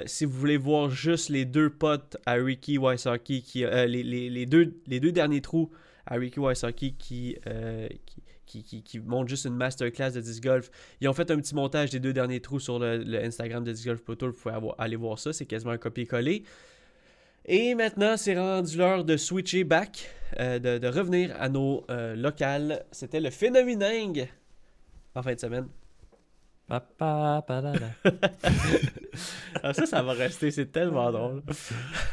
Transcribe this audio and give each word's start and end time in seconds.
Si 0.08 0.26
vous 0.26 0.32
voulez 0.32 0.58
voir 0.58 0.90
juste 0.90 1.30
les 1.30 1.46
deux 1.46 1.70
potes 1.70 2.18
à 2.26 2.34
Ricky 2.34 2.80
Wysocki, 2.80 3.44
qui, 3.44 3.60
les, 3.60 4.02
les- 4.02 4.30
les 4.32 4.46
deux, 4.48 5.12
derniers 5.12 5.42
trous 5.42 5.70
à 6.08 6.16
Ricky 6.16 6.40
Wysocki 6.40 6.96
qui, 6.96 7.38
qui, 8.48 8.84
juste 9.28 9.46
une 9.46 9.56
masterclass 9.56 10.12
de 10.14 10.22
disc 10.22 10.42
golf. 10.42 10.72
Ils 11.02 11.08
ont 11.08 11.14
fait 11.14 11.30
un 11.30 11.38
petit 11.38 11.54
montage 11.54 11.92
des 11.92 12.00
deux 12.00 12.14
derniers 12.14 12.40
trous 12.40 12.60
sur 12.60 12.80
le, 12.80 13.24
Instagram 13.24 13.64
de 13.64 13.72
Disc 13.72 13.86
Golf. 13.86 14.02
Vous 14.08 14.34
pouvez 14.34 14.56
aller 14.80 14.96
voir 14.96 15.20
ça. 15.20 15.34
C'est 15.34 15.46
quasiment 15.46 15.72
un 15.74 15.78
copier-coller. 15.78 16.44
Et 17.52 17.74
maintenant, 17.74 18.16
c'est 18.16 18.38
rendu 18.38 18.78
l'heure 18.78 19.04
de 19.04 19.18
switcher 19.18 19.64
back, 19.64 20.08
euh, 20.40 20.60
de, 20.60 20.78
de 20.78 20.88
revenir 20.88 21.36
à 21.40 21.50
nos 21.50 21.84
euh, 21.90 22.16
locales. 22.16 22.86
C'était 22.92 23.20
le 23.20 23.32
Phénoméningue 23.32 24.30
en 25.16 25.24
fin 25.24 25.34
de 25.34 25.40
semaine. 25.40 25.68
La, 26.70 26.86
la. 27.00 27.42
Ah, 29.64 29.74
ça, 29.74 29.86
ça 29.88 30.04
va 30.04 30.14
rester, 30.14 30.52
c'est 30.52 30.68
tellement 30.72 31.12
drôle. 31.12 31.42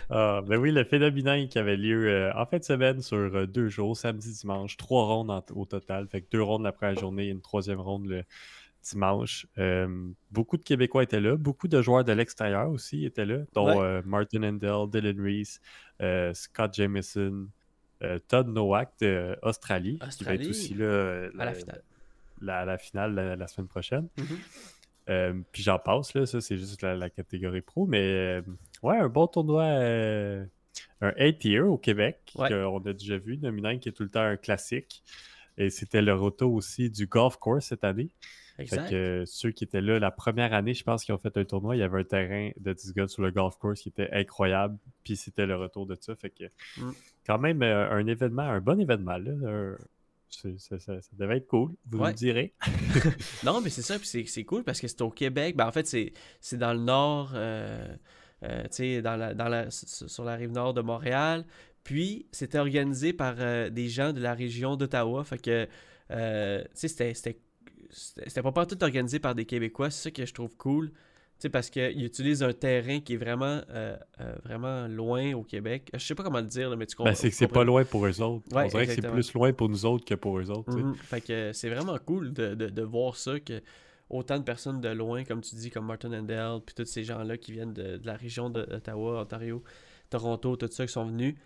Ah, 0.09 0.41
ben 0.45 0.57
oui, 0.59 0.73
le 0.73 0.83
phénomène 0.85 1.47
qui 1.49 1.59
avait 1.59 1.77
lieu 1.77 2.09
euh, 2.09 2.33
en 2.35 2.47
fin 2.47 2.57
de 2.59 2.65
semaine 2.65 3.03
sur 3.03 3.17
euh, 3.19 3.47
deux 3.47 3.69
jours, 3.69 3.95
samedi, 3.97 4.33
dimanche, 4.33 4.77
trois 4.79 5.05
rondes 5.05 5.31
en- 5.31 5.45
au 5.55 5.67
total. 5.67 6.09
Fait 6.09 6.23
que 6.23 6.27
deux 6.33 6.43
rondes 6.43 6.63
la 6.65 6.73
première 6.73 6.99
journée 6.99 7.27
et 7.27 7.31
une 7.31 7.43
troisième 7.43 7.81
ronde 7.81 8.07
le 8.07 8.25
dimanche. 8.93 9.47
Euh, 9.59 10.09
beaucoup 10.31 10.57
de 10.57 10.63
Québécois 10.63 11.03
étaient 11.03 11.21
là, 11.21 11.37
beaucoup 11.37 11.69
de 11.69 11.81
joueurs 11.83 12.05
de 12.05 12.13
l'extérieur 12.13 12.71
aussi 12.71 13.05
étaient 13.05 13.25
là, 13.27 13.39
dont 13.55 13.67
Ouais. 13.69 13.85
euh, 13.85 14.03
Martin 14.05 14.43
Endell, 14.43 14.89
Dylan 14.91 15.21
Reese, 15.21 15.61
euh, 16.01 16.33
Scott 16.35 16.75
Jameson, 16.75 17.49
Todd 18.29 18.49
Nowak 18.49 18.93
d'Australie, 19.01 19.99
qui 20.17 20.25
va 20.25 20.35
être 20.35 20.47
aussi 20.49 20.75
là 20.75 21.29
À 21.39 21.45
la 21.47 21.55
finale. 21.55 21.83
la, 22.43 22.65
la 22.67 22.79
finale 22.79 23.15
la, 23.15 23.37
la 23.37 23.47
semaine 23.47 23.69
prochaine. 23.69 24.09
Mhm. 24.19 24.27
Euh, 25.09 25.35
puis 25.53 25.63
j'en 25.63 25.79
passe, 25.79 26.13
là, 26.15 26.27
ça 26.27 26.41
c'est 26.41 26.59
juste 26.59 26.83
la, 26.83 27.09
catégorie 27.11 27.61
pro, 27.63 27.87
mais 27.87 28.43
ouais, 28.83 28.99
un 28.99 29.09
bon 29.09 29.27
tournoi, 29.29 29.65
un 31.01 31.13
8 31.19 31.39
tier 31.39 31.61
au 31.61 31.79
Québec, 31.79 32.19
Ouais. 32.35 32.49
qu'on 32.51 32.79
a 32.85 32.93
déjà 32.93 33.17
vu, 33.17 33.39
Nominant 33.39 33.79
qui 33.79 33.89
est 33.89 33.93
tout 33.93 34.03
le 34.03 34.09
temps 34.11 34.21
un 34.23 34.37
classique. 34.37 35.03
Et 35.59 35.71
c'était 35.71 36.03
le 36.03 36.15
retour 36.15 36.53
aussi 36.53 36.91
du 36.91 37.07
golf 37.07 37.37
course 37.37 37.67
cette 37.67 37.85
année. 37.85 38.11
Fait 38.57 38.63
Exact. 38.63 38.89
que 38.91 38.95
euh, 38.95 39.23
ceux 39.27 39.51
qui 39.51 39.65
étaient 39.65 39.81
là 39.83 39.99
la 39.99 40.11
première 40.11 40.55
année, 40.55 40.73
je 40.73 40.83
pense 40.83 41.05
qu'ils 41.05 41.15
ont 41.15 41.19
fait 41.19 41.37
un 41.37 41.45
tournoi, 41.45 41.77
il 41.77 41.81
y 41.81 41.83
avait 41.83 42.01
un 42.01 42.05
terrain 42.05 42.51
de 42.59 42.73
10 42.73 42.95
gars 42.95 43.07
sur 43.09 43.23
le 43.23 43.31
golf 43.31 43.57
course 43.59 43.81
qui 43.83 43.91
était 43.91 44.09
incroyable, 44.13 44.79
puis 45.05 45.15
c'était 45.17 45.45
le 45.45 45.57
retour 45.57 45.87
de 45.87 45.95
ça. 46.01 46.15
Fait 46.17 46.31
que 46.31 46.45
Mm. 46.79 46.93
quand 47.27 47.39
même 47.39 47.63
euh, 47.63 47.91
un 47.91 48.07
événement, 48.07 48.43
un 48.45 48.61
bon 48.61 48.81
événement, 48.81 49.19
là. 49.19 49.33
un- 49.47 49.77
ça, 50.29 50.49
ça- 50.59 51.01
ça 51.01 51.11
devait 51.13 51.37
être 51.39 51.47
cool, 51.47 51.71
vous 51.91 51.99
Ouais. 51.99 52.11
me 52.11 52.15
direz. 52.15 52.53
Non, 53.45 53.61
mais 53.61 53.71
c'est 53.71 53.83
ça, 53.83 53.99
puis 53.99 54.27
c'est- 54.27 54.45
cool 54.45 54.65
parce 54.65 54.81
que 54.81 54.89
c'est 54.89 55.01
au 55.03 55.11
Québec. 55.11 55.55
Ben, 55.57 55.67
en 55.67 55.73
fait, 55.73 55.87
c'est 55.87 56.57
dans 56.59 56.73
le 56.73 56.81
nord, 56.81 57.33
euh, 57.35 57.95
euh, 58.43 58.63
tu 58.65 58.69
sais, 58.73 59.03
dans 59.03 59.17
la, 59.17 59.35
dans 59.35 59.49
la, 59.49 59.71
sur 59.71 60.25
la 60.25 60.35
rive 60.35 60.51
nord 60.51 60.75
de 60.75 60.81
Montréal. 60.81 61.45
Puis, 61.87 62.27
c'était 62.33 62.59
organisé 62.59 63.13
par 63.13 63.37
euh, 63.39 63.71
des 63.71 63.89
gens 63.89 64.13
de 64.13 64.21
la 64.21 64.35
région 64.35 64.75
d'Ottawa. 64.75 65.23
Fait 65.23 65.39
que, 65.41 65.69
euh, 66.11 66.65
tu 66.75 66.89
sais, 66.89 67.15
c'était- 67.15 68.43
pas 68.43 68.51
partout 68.51 68.83
organisé 68.83 69.21
par 69.21 69.37
des 69.37 69.45
Québécois. 69.45 69.91
C'est 69.91 70.03
ça 70.03 70.11
que 70.11 70.27
je 70.27 70.35
trouve 70.35 70.57
cool. 70.57 70.89
Tu 70.91 70.97
sais, 71.43 71.49
parce 71.49 71.71
qu'ils 71.71 72.05
utilisent 72.05 72.43
un 72.43 72.53
terrain 72.53 72.99
qui 72.99 73.13
est 73.13 73.17
vraiment, 73.17 73.61
euh, 73.71 73.97
euh, 74.21 74.35
vraiment 74.43 74.89
loin 74.89 75.33
au 75.35 75.45
Québec. 75.45 75.89
Je 75.95 75.99
sais 76.01 76.17
pas 76.17 76.25
comment 76.25 76.41
le 76.41 76.47
dire, 76.49 76.71
là, 76.71 76.75
mais 76.75 76.87
tu 76.87 76.97
comprends. 76.97 77.13
Ben, 77.13 77.15
c'est 77.15 77.31
que 77.31 77.37
c'est 77.37 77.47
pas 77.47 77.63
loin 77.63 77.85
pour 77.85 78.05
eux 78.05 78.21
autres. 78.21 78.45
Ouais, 78.53 78.65
On 78.65 78.69
dirait 78.69 78.87
que 78.87 78.95
c'est 78.95 79.09
plus 79.13 79.33
loin 79.35 79.53
pour 79.53 79.69
nous 79.69 79.87
autres 79.87 80.05
que 80.05 80.15
pour 80.17 80.41
eux 80.41 80.51
autres. 80.51 80.77
Mhm. 80.77 80.97
Fait 80.97 81.21
que 81.21 81.53
c'est 81.53 81.69
vraiment 81.71 81.97
cool 82.05 82.33
de, 82.33 82.57
de- 82.57 82.69
de 82.69 82.83
voir 82.83 83.15
ça, 83.15 83.39
que 83.39 83.63
autant 84.11 84.39
de 84.41 84.45
personnes 84.45 84.81
de 84.81 84.89
loin, 84.89 85.23
comme 85.23 85.41
tu 85.41 85.55
dis, 85.55 85.71
comme 85.71 85.87
Martin 85.87 86.13
Endell, 86.13 86.59
puis 86.67 86.75
tous 86.75 86.85
ces 86.87 87.05
gens-là 87.05 87.37
qui 87.37 87.53
viennent 87.53 87.75
de, 87.75 87.97
de 87.99 88.07
la 88.07 88.15
région 88.17 88.51
d'Ottawa, 88.51 89.21
Ontario, 89.23 89.63
Toronto, 90.11 90.57
tout 90.57 90.69
ça, 90.71 90.85
qui 90.87 90.93
sont 90.93 91.05
venus. 91.07 91.37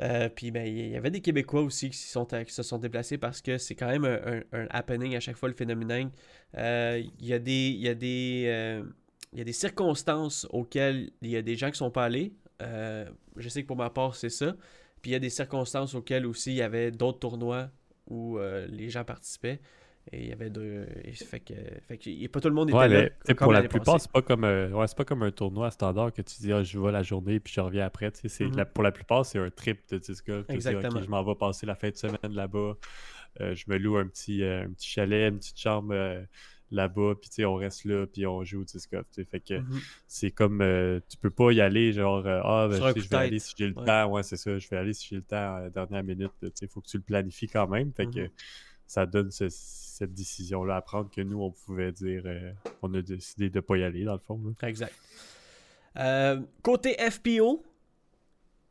Euh, 0.00 0.28
puis 0.28 0.50
ben, 0.50 0.66
il 0.66 0.90
y 0.90 0.96
avait 0.96 1.10
des 1.10 1.20
Québécois 1.20 1.62
aussi 1.62 1.90
qui, 1.90 1.98
se 1.98 2.62
sont 2.62 2.78
déplacés 2.78 3.18
parce 3.18 3.42
que 3.42 3.58
c'est 3.58 3.74
quand 3.74 3.88
même 3.88 4.04
un, 4.04 4.66
happening 4.70 5.16
à 5.16 5.20
chaque 5.20 5.36
fois 5.36 5.48
le 5.48 5.54
phénomène. 5.54 6.10
Euh, 6.56 7.02
Il 7.18 7.26
y 7.26 7.32
a 7.32 7.38
des, 7.38 7.94
des, 7.96 8.44
euh, 8.46 8.84
des 9.32 9.52
circonstances 9.52 10.46
auxquelles 10.50 11.10
il 11.22 11.30
y 11.30 11.36
a 11.36 11.42
des 11.42 11.56
gens 11.56 11.70
qui 11.70 11.78
sont 11.78 11.90
pas 11.90 12.04
allés. 12.04 12.32
Euh, 12.62 13.08
je 13.36 13.48
sais 13.48 13.62
que 13.62 13.66
pour 13.66 13.76
ma 13.76 13.90
part, 13.90 14.14
c'est 14.14 14.30
ça. 14.30 14.56
Puis 15.02 15.10
il 15.10 15.12
y 15.12 15.16
a 15.16 15.20
des 15.20 15.30
circonstances 15.30 15.94
auxquelles 15.94 16.26
aussi 16.26 16.52
il 16.52 16.56
y 16.56 16.62
avait 16.62 16.90
d'autres 16.90 17.20
tournois 17.20 17.70
où 18.08 18.38
euh, 18.38 18.66
les 18.68 18.88
gens 18.88 19.04
participaient. 19.04 19.60
Et 20.12 20.22
il 20.22 20.28
y 20.28 20.32
avait 20.32 20.48
deux. 20.48 20.86
et 21.04 21.12
fait 21.12 21.40
que, 21.40 21.52
fait 21.86 21.98
que 21.98 22.26
pas 22.28 22.40
tout 22.40 22.48
le 22.48 22.54
monde 22.54 22.70
était 22.70 22.78
Ouais, 22.78 22.88
là. 22.88 23.08
tu 23.10 23.14
sais, 23.26 23.34
comme 23.34 23.46
pour 23.46 23.52
la 23.52 23.62
plupart, 23.62 24.00
c'est 24.00 24.10
pas 24.10 24.22
comme 24.22 24.44
euh, 24.44 24.70
ouais, 24.70 24.86
c'est 24.86 24.96
pas 24.96 25.04
comme 25.04 25.22
un 25.22 25.30
tournoi 25.30 25.70
standard 25.70 26.12
que 26.14 26.22
tu 26.22 26.40
dis 26.40 26.50
ah, 26.52 26.62
je 26.62 26.78
vais 26.78 26.92
la 26.92 27.02
journée 27.02 27.40
puis 27.40 27.52
je 27.52 27.60
reviens 27.60 27.84
après. 27.84 28.10
tu 28.10 28.26
sais, 28.28 28.46
la- 28.48 28.64
pour 28.64 28.82
la 28.84 28.92
plupart, 28.92 29.26
c'est 29.26 29.38
un 29.38 29.50
trip 29.50 29.80
de 29.90 29.98
disc 29.98 30.26
golf. 30.26 30.46
Tu 30.46 30.52
dis, 30.52 30.56
Exactement. 30.56 30.96
ok, 31.00 31.04
je 31.04 31.10
m'en 31.10 31.22
vais 31.22 31.34
passer 31.34 31.66
la 31.66 31.74
fin 31.74 31.90
de 31.90 31.96
semaine 31.96 32.32
là-bas. 32.32 32.74
Euh, 33.40 33.54
je 33.54 33.64
me 33.68 33.76
loue 33.76 33.96
un 33.98 34.06
petit, 34.06 34.42
euh, 34.42 34.64
un 34.64 34.70
petit 34.70 34.88
chalet, 34.88 35.30
une 35.30 35.38
petite 35.38 35.60
chambre 35.60 35.92
euh, 35.92 36.22
là-bas, 36.70 37.14
puis 37.20 37.28
tu 37.30 37.36
sais, 37.36 37.44
on 37.44 37.54
reste 37.54 37.84
là, 37.84 38.06
puis 38.06 38.26
on 38.26 38.42
joue 38.44 38.60
au 38.62 38.64
disc 38.64 38.90
golf. 38.90 39.06
tu 39.12 39.22
sais. 39.22 39.28
Fait 39.30 39.40
que 39.40 39.58
Mhm. 39.58 39.80
c'est 40.06 40.30
comme 40.30 40.64
tu 41.08 41.16
peux 41.18 41.30
pas 41.30 41.52
y 41.52 41.60
aller 41.60 41.92
genre 41.92 42.26
ah 42.26 42.68
ben, 42.70 42.78
tu 42.78 42.92
sais, 42.94 43.00
je 43.00 43.08
vais 43.10 43.16
aller 43.16 43.38
si 43.38 43.54
j'ai 43.58 43.68
le 43.68 43.74
Ouais. 43.78 43.84
temps 43.84 44.06
ouais 44.10 44.22
c'est 44.22 44.36
ça 44.36 44.58
je 44.58 44.68
vais 44.68 44.76
aller 44.76 44.92
si 44.94 45.06
j'ai 45.08 45.16
le 45.16 45.22
temps 45.22 45.56
à 45.56 45.60
la 45.62 45.70
dernière 45.70 46.02
minute 46.04 46.30
il 46.62 46.68
faut 46.68 46.80
que 46.80 46.88
tu 46.88 46.96
le 46.96 47.02
planifies 47.02 47.46
quand 47.48 47.66
même 47.68 47.92
fait 47.92 48.06
que 48.06 48.20
Mhm. 48.20 48.28
Ça 48.88 49.06
donne 49.06 49.30
ce- 49.30 49.48
cette 49.48 50.12
décision 50.14 50.64
là 50.64 50.76
à 50.76 50.80
prendre 50.82 51.08
que 51.10 51.20
nous 51.20 51.40
on 51.40 51.52
pouvait 51.52 51.92
dire 51.92 52.22
euh, 52.26 52.50
on 52.82 52.92
a 52.94 53.02
décidé 53.02 53.50
de 53.50 53.60
pas 53.60 53.76
y 53.76 53.84
aller 53.84 54.02
dans 54.04 54.14
le 54.14 54.18
fond. 54.18 54.40
Exact. 54.62 54.92
Euh, 55.96 56.40
côté 56.62 56.96
FPO, 56.98 57.62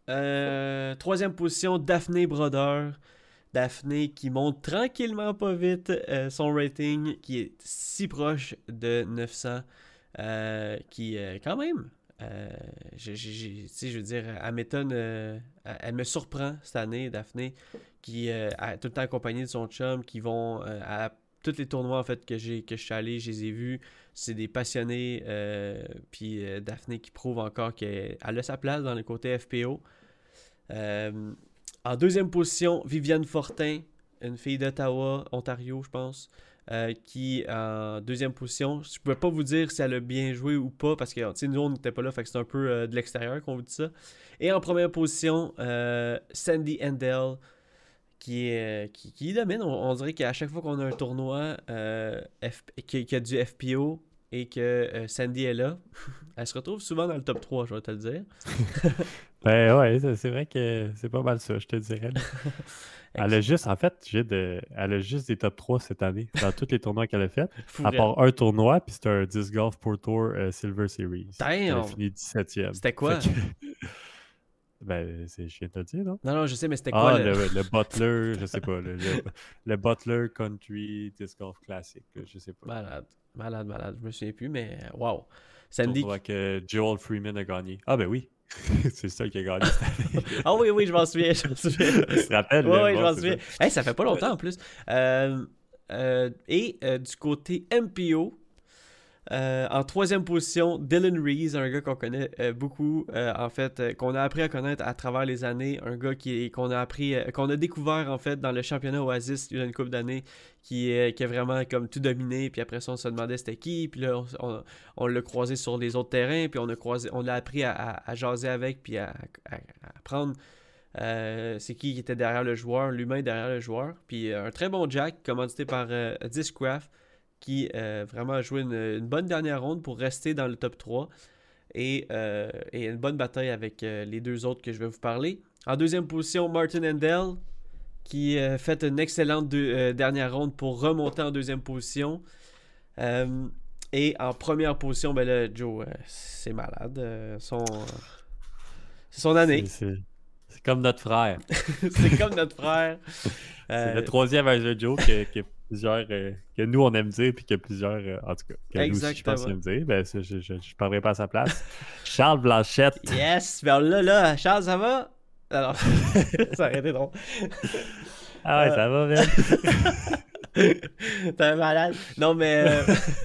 euh, 0.10 0.95
troisième 0.95 1.34
position, 1.34 1.77
Daphné 1.77 2.27
Broder. 2.27 2.89
Daphné 3.53 4.10
qui 4.10 4.30
monte 4.30 4.62
tranquillement 4.62 5.34
pas 5.34 5.53
vite 5.53 5.91
son 6.30 6.53
rating 6.53 7.17
qui 7.21 7.39
est 7.39 7.51
si 7.63 8.08
proche 8.08 8.56
de 8.67 9.03
900 9.08 9.62
euh, 10.19 10.77
qui 10.89 11.17
euh, 11.17 11.39
quand 11.43 11.56
même 11.56 11.89
euh, 12.21 12.49
sais, 12.97 13.15
je 13.15 13.97
veux 13.97 14.03
dire 14.03 14.23
elle 14.43 14.53
m'étonne 14.56 14.91
euh, 14.91 15.38
elle, 15.63 15.93
me 15.93 16.03
surprend 16.03 16.56
cette 16.63 16.77
année 16.77 17.12
Daphné 17.12 17.53
qui 18.01 18.32
euh, 18.32 18.49
est 18.49 18.77
tout 18.80 18.88
le 18.88 18.93
temps 18.93 19.01
accompagnée 19.01 19.41
de 19.43 19.47
son 19.47 19.67
chum 19.67 20.03
qui 20.03 20.19
vont 20.19 20.63
euh, 20.63 20.80
à 20.84 21.13
tous 21.43 21.58
les 21.58 21.67
tournois 21.67 21.99
en 21.99 22.03
fait 22.03 22.25
que 22.25 22.38
j'ai 22.38 22.63
que 22.63 22.75
je 22.75 22.82
suis 22.84 22.93
allé 22.93 23.19
je 23.19 23.30
les 23.32 23.45
ai 23.45 23.51
vus. 23.51 23.80
C'est 24.15 24.34
des 24.34 24.47
passionnés 24.47 25.23
euh, 25.27 25.86
puis 26.10 26.43
euh, 26.43 26.60
Daphné 26.60 26.99
qui 26.99 27.12
prouve 27.12 27.38
encore 27.38 27.75
qu'elle 27.75 28.17
a 28.19 28.43
sa 28.43 28.58
place 28.58 28.82
dans 28.82 28.95
le 28.95 29.03
côté 29.03 29.38
FPO 29.38 29.82
en 31.88 31.95
deuxième 31.95 32.30
position, 32.30 32.84
Viviane 32.86 33.23
Fortin, 33.23 33.80
une 34.21 34.36
fille 34.36 34.58
d'Ottawa, 34.58 35.23
Ontario, 35.32 35.82
je 35.84 35.89
pense, 35.89 36.30
euh, 36.71 36.93
qui 37.03 37.45
en 37.49 38.01
deuxième 38.01 38.34
position. 38.34 38.82
Je 38.82 38.99
ne 38.99 39.03
peux 39.03 39.15
pas 39.15 39.30
vous 39.30 39.43
dire 39.43 39.71
si 39.71 39.82
elle 39.82 39.93
a 39.93 39.99
bien 39.99 40.34
joué 40.34 40.56
ou 40.56 40.69
pas, 40.69 40.95
parce 40.95 41.13
que 41.13 41.45
nous, 41.45 41.62
on 41.62 41.69
n'était 41.69 41.91
pas 41.91 42.01
là, 42.01 42.12
fait 42.12 42.23
que 42.23 42.30
c'est 42.30 42.38
un 42.38 42.43
peu 42.43 42.69
euh, 42.69 42.88
de 42.88 42.95
l'extérieur 42.95 43.41
qu'on 43.41 43.56
vous 43.56 43.62
dit 43.62 43.73
ça. 43.73 43.89
Et 44.39 44.51
en 44.51 44.60
première 44.60 44.91
position, 44.91 45.53
euh, 45.60 46.19
Sandy 46.32 46.80
Endell, 46.82 47.38
qui, 48.19 48.51
qui, 48.93 49.34
domine. 49.34 49.62
On, 49.62 49.93
dirait 49.95 50.13
qu'à 50.13 50.34
chaque 50.34 50.49
fois 50.49 50.62
qu'on 50.62 50.80
a 50.80 50.86
un 50.86 50.91
tournoi 50.91 51.58
euh, 51.69 52.21
qui, 52.86 53.06
qui 53.06 53.15
a 53.15 53.19
du 53.19 53.43
FPO 53.43 54.01
et 54.32 54.47
que 54.47 54.60
euh, 54.60 55.08
Sandy 55.08 55.45
est 55.45 55.53
là, 55.53 55.77
elle 56.36 56.47
se 56.47 56.53
retrouve 56.53 56.82
souvent 56.82 57.08
dans 57.08 57.15
le 57.15 57.23
top 57.23 57.41
3, 57.41 57.65
je 57.65 57.75
vais 57.75 57.82
te 57.82 57.91
le 57.91 57.97
dire. 57.97 58.23
ben 59.47 59.77
ouais 59.77 60.15
c'est- 60.15 60.29
vrai 60.29 60.45
que 60.45 60.91
c'est 60.95 61.10
pas 61.10 61.21
mal 61.21 61.39
ça 61.39 61.57
je 61.60 61.65
te 61.67 61.75
dirais 61.75 62.10
elle 63.13 63.33
a 63.33 63.41
juste 63.41 63.67
en 63.67 63.75
fait 63.75 63.93
j'ai 64.07 64.23
de 64.23 64.62
elle 64.75 64.93
a 64.93 64.99
juste 64.99 65.27
des 65.27 65.38
top 65.38 65.55
3 65.55 65.79
cette 65.79 66.01
année 66.03 66.27
dans 66.41 66.51
tous 66.51 66.67
les 66.71 66.79
tournois 66.79 67.07
qu'elle 67.07 67.21
a 67.23 67.29
fait 67.29 67.49
à 67.83 67.91
part 67.91 68.19
un 68.19 68.31
tournoi 68.31 68.79
puis 68.81 68.93
c'était 68.93 69.10
un 69.10 69.25
disc 69.25 69.53
golf 69.53 69.77
Pro 69.77 69.95
Tour 69.97 70.31
euh, 70.36 70.51
Silver 70.51 70.88
Series 70.88 71.31
elle 71.39 71.71
a 71.71 71.83
fini 71.83 72.10
17e 72.10 72.73
C'était 72.73 72.93
quoi? 72.93 73.15
Que- 73.17 73.27
ben 74.81 75.27
c'est 75.27 75.47
je 75.49 75.60
viens 75.60 75.69
de 75.73 75.81
dire 75.83 76.03
non? 76.03 76.19
Non, 76.23 76.36
non, 76.36 76.45
je 76.45 76.53
sais, 76.55 76.67
mais 76.67 76.75
c'était 76.77 76.91
quoi 76.91 77.13
Ah, 77.13 77.17
le... 77.17 77.33
le, 77.33 77.47
le 77.47 77.63
Butler, 77.63 78.39
je 78.39 78.45
sais 78.45 78.62
pas. 78.62 78.79
Le, 78.79 78.95
le- 78.95 79.23
le 79.65 79.75
Butler 79.75 80.27
Country 80.36 81.12
Disc 81.17 81.39
Golf 81.39 81.57
Classic, 81.62 82.03
je 82.15 82.38
sais 82.38 82.53
pas. 82.53 82.67
Malade, 82.67 83.05
malade, 83.33 83.67
malade. 83.67 83.97
Je 83.99 84.05
me 84.05 84.12
souviens 84.12 84.33
plus, 84.33 84.49
mais 84.49 84.77
euh, 84.83 84.89
wow. 84.97 85.25
Sandy. 85.71 86.01
Tournoi 86.01 86.19
que 86.19 86.62
Joel 86.67 86.99
Freeman 86.99 87.38
a 87.38 87.43
gagné. 87.43 87.79
Ah, 87.88 87.97
ben 87.97 88.05
oui. 88.07 88.29
c'est 88.93 89.10
ça 89.10 89.27
qui 89.27 89.39
a 89.39 89.43
gagné. 89.43 89.65
Ah 90.45 90.55
oui, 90.55 90.69
oui, 90.69 90.88
je 90.88 90.93
m'en 90.93 91.05
souviens, 91.05 91.33
je 91.33 91.47
m'en 91.47 91.55
souviens. 91.55 91.91
Tu 91.91 92.27
te 92.27 92.33
rappelles? 92.33 92.67
Oui, 92.67 92.95
je 92.95 93.01
m'en 93.01 93.13
souviens. 93.13 93.38
Hey, 93.60 93.71
ça 93.71 93.83
fait 93.83 93.93
pas 93.93 94.03
longtemps 94.03 94.31
en 94.31 94.38
plus. 94.38 94.57
Euh, 94.89 95.45
euh, 95.91 96.29
et 96.47 96.77
euh, 96.83 96.97
du 96.97 97.15
côté 97.15 97.67
MPO, 97.71 98.38
euh, 99.31 99.67
en 99.69 99.83
troisième 99.83 100.23
position, 100.23 100.77
Dylan 100.77 101.19
Reese, 101.19 101.55
un 101.55 101.69
gars 101.69 101.81
qu'on 101.81 101.95
connaît 101.95 102.31
euh, 102.39 102.53
beaucoup, 102.53 103.05
euh, 103.13 103.33
en 103.35 103.49
fait, 103.49 103.95
qu'on 103.97 104.15
a 104.15 104.21
appris 104.21 104.41
à 104.41 104.49
connaître 104.49 104.83
à 104.85 104.93
travers 104.93 105.25
les 105.25 105.43
années, 105.43 105.79
un 105.83 105.97
gars 105.97 106.15
qui 106.15 106.49
qu'on 106.51 106.71
a 106.71 106.79
appris, 106.79 107.15
qu'on 107.33 107.49
a 107.49 107.55
découvert 107.57 108.09
en 108.11 108.17
fait 108.17 108.39
dans 108.39 108.51
le 108.51 108.61
championnat 108.61 109.03
Oasis 109.03 109.49
il 109.51 109.57
y 109.57 109.61
a 109.61 109.65
une 109.65 109.73
couple 109.73 109.89
d'années, 109.89 110.23
qui, 110.61 110.91
est- 110.91 111.21
a 111.21 111.27
vraiment 111.27 111.63
comme 111.65 111.87
tout 111.89 111.99
dominé, 111.99 112.49
puis 112.49 112.61
après 112.61 112.79
ça 112.81 112.93
on 112.93 112.97
se 112.97 113.07
demandait 113.07 113.37
c'était 113.37 113.55
qui, 113.57 113.87
puis 113.87 114.01
là 114.01 114.21
on, 114.97 115.07
l'a 115.07 115.21
croisé 115.21 115.55
sur 115.55 115.77
les 115.77 115.95
autres 115.95 116.09
terrains, 116.09 116.47
puis 116.49 116.59
on 116.59 117.21
l'a 117.21 117.33
appris 117.35 117.63
à, 117.63 118.01
jaser 118.15 118.49
avec, 118.49 118.81
puis 118.83 118.97
à, 118.97 119.13
à- 119.49 119.57
euh, 120.99 121.59
c'est 121.59 121.75
qui 121.75 121.97
était 121.99 122.15
derrière 122.15 122.43
le 122.43 122.55
joueur, 122.55 122.91
l'humain 122.91 123.21
derrière 123.21 123.49
le 123.49 123.59
joueur. 123.59 123.93
Puis 124.07 124.33
un 124.33 124.49
très 124.51 124.69
bon 124.69 124.89
Jack, 124.89 125.17
commandité 125.23 125.65
par 125.65 125.87
euh, 125.91 126.15
Discraft, 126.29 126.89
qui 127.39 127.69
euh, 127.76 128.06
vraiment 128.10 128.34
a 128.34 128.41
joué 128.41 128.62
une, 128.62 128.73
une 128.73 129.08
bonne 129.08 129.26
dernière 129.28 129.62
ronde 129.62 129.84
pour 129.84 129.97
rester 129.97 130.34
dans 130.34 130.47
le 130.47 130.56
top 130.56 130.78
3. 130.78 131.10
et, 131.76 132.08
euh, 132.12 132.50
et 132.73 132.86
une 132.86 132.97
bonne 132.97 133.17
bataille 133.17 133.50
avec 133.50 133.84
euh, 133.84 134.06
les 134.06 134.21
deux 134.21 134.45
autres 134.45 134.62
que 134.62 134.71
je 134.71 134.80
vais 134.80 134.88
vous 134.88 135.00
parler. 135.00 135.41
En 135.65 135.76
deuxième 135.76 136.08
position, 136.08 136.50
Martin 136.50 136.84
Endell, 136.84 137.36
qui 138.04 138.39
a 138.39 138.58
fait 138.58 138.84
une 138.84 139.00
excellente 139.00 139.50
deux- 139.50 139.73
euh, 139.76 139.93
dernière 139.93 140.34
ronde 140.34 140.56
pour 140.56 140.80
remonter 140.80 141.21
en 141.21 141.30
deuxième 141.32 141.62
position. 141.62 142.21
Euh, 143.00 143.47
et 143.93 144.15
en 144.19 144.34
première 144.34 144.78
position, 144.78 145.13
ben 145.13 145.28
là, 145.28 145.47
Joe, 145.54 145.86
euh, 145.88 145.91
c'est 146.08 146.54
malade. 146.54 146.97
euh, 146.97 147.38
son, 147.39 147.63
c'est 149.12 149.21
son 149.21 149.36
année. 149.36 149.65
C'est- 149.67 149.97
comme 150.63 150.82
notre 150.82 151.02
frère. 151.02 151.38
c'est 151.91 152.17
comme 152.17 152.34
notre 152.36 152.56
frère. 152.56 152.97
C'est 153.08 153.30
Euh, 153.69 153.93
le 153.95 154.04
troisième 154.06 154.47
à 154.47 154.58
Joe 154.78 154.95
que, 155.06 155.26
que 155.26 155.39
plusieurs. 155.67 156.06
euh, 156.10 156.32
que 156.56 156.62
nous 156.63 156.82
on 156.84 156.91
aime 156.93 157.10
dire, 157.10 157.34
puis 157.36 157.45
que 157.45 157.56
plusieurs. 157.56 157.91
euh, 157.93 158.17
en 158.25 158.36
tout 158.36 158.45
cas, 158.47 158.56
que 158.73 158.88
nous 158.89 158.95
je 158.95 159.23
pense 159.23 159.45
aime 159.45 159.60
dire. 159.60 159.86
Ben, 159.86 160.03
je, 160.06 160.21
je, 160.21 160.39
je 160.39 160.75
parlerai 160.75 161.01
pas 161.01 161.12
à 161.12 161.15
sa 161.15 161.27
place. 161.27 161.63
Charles 162.03 162.41
Blanchette. 162.41 162.99
Yes! 163.12 163.63
Ben 163.63 163.80
là, 163.80 164.01
là, 164.01 164.38
Charles, 164.38 164.63
ça 164.63 164.77
va? 164.77 165.10
Alors, 165.49 165.75
ça 166.53 166.67
aurait 166.67 166.80
été 166.80 166.91
drôle. 166.91 167.10
Ah 168.43 168.63
ouais, 168.65 168.71
Euh, 168.71 168.75
ça 168.75 168.89
va, 168.89 169.08
Ben. 169.08 169.25
T'es 171.37 171.43
un 171.43 171.55
malade. 171.55 171.95
Non, 172.17 172.33
mais, 172.33 172.63
euh, 172.67 172.83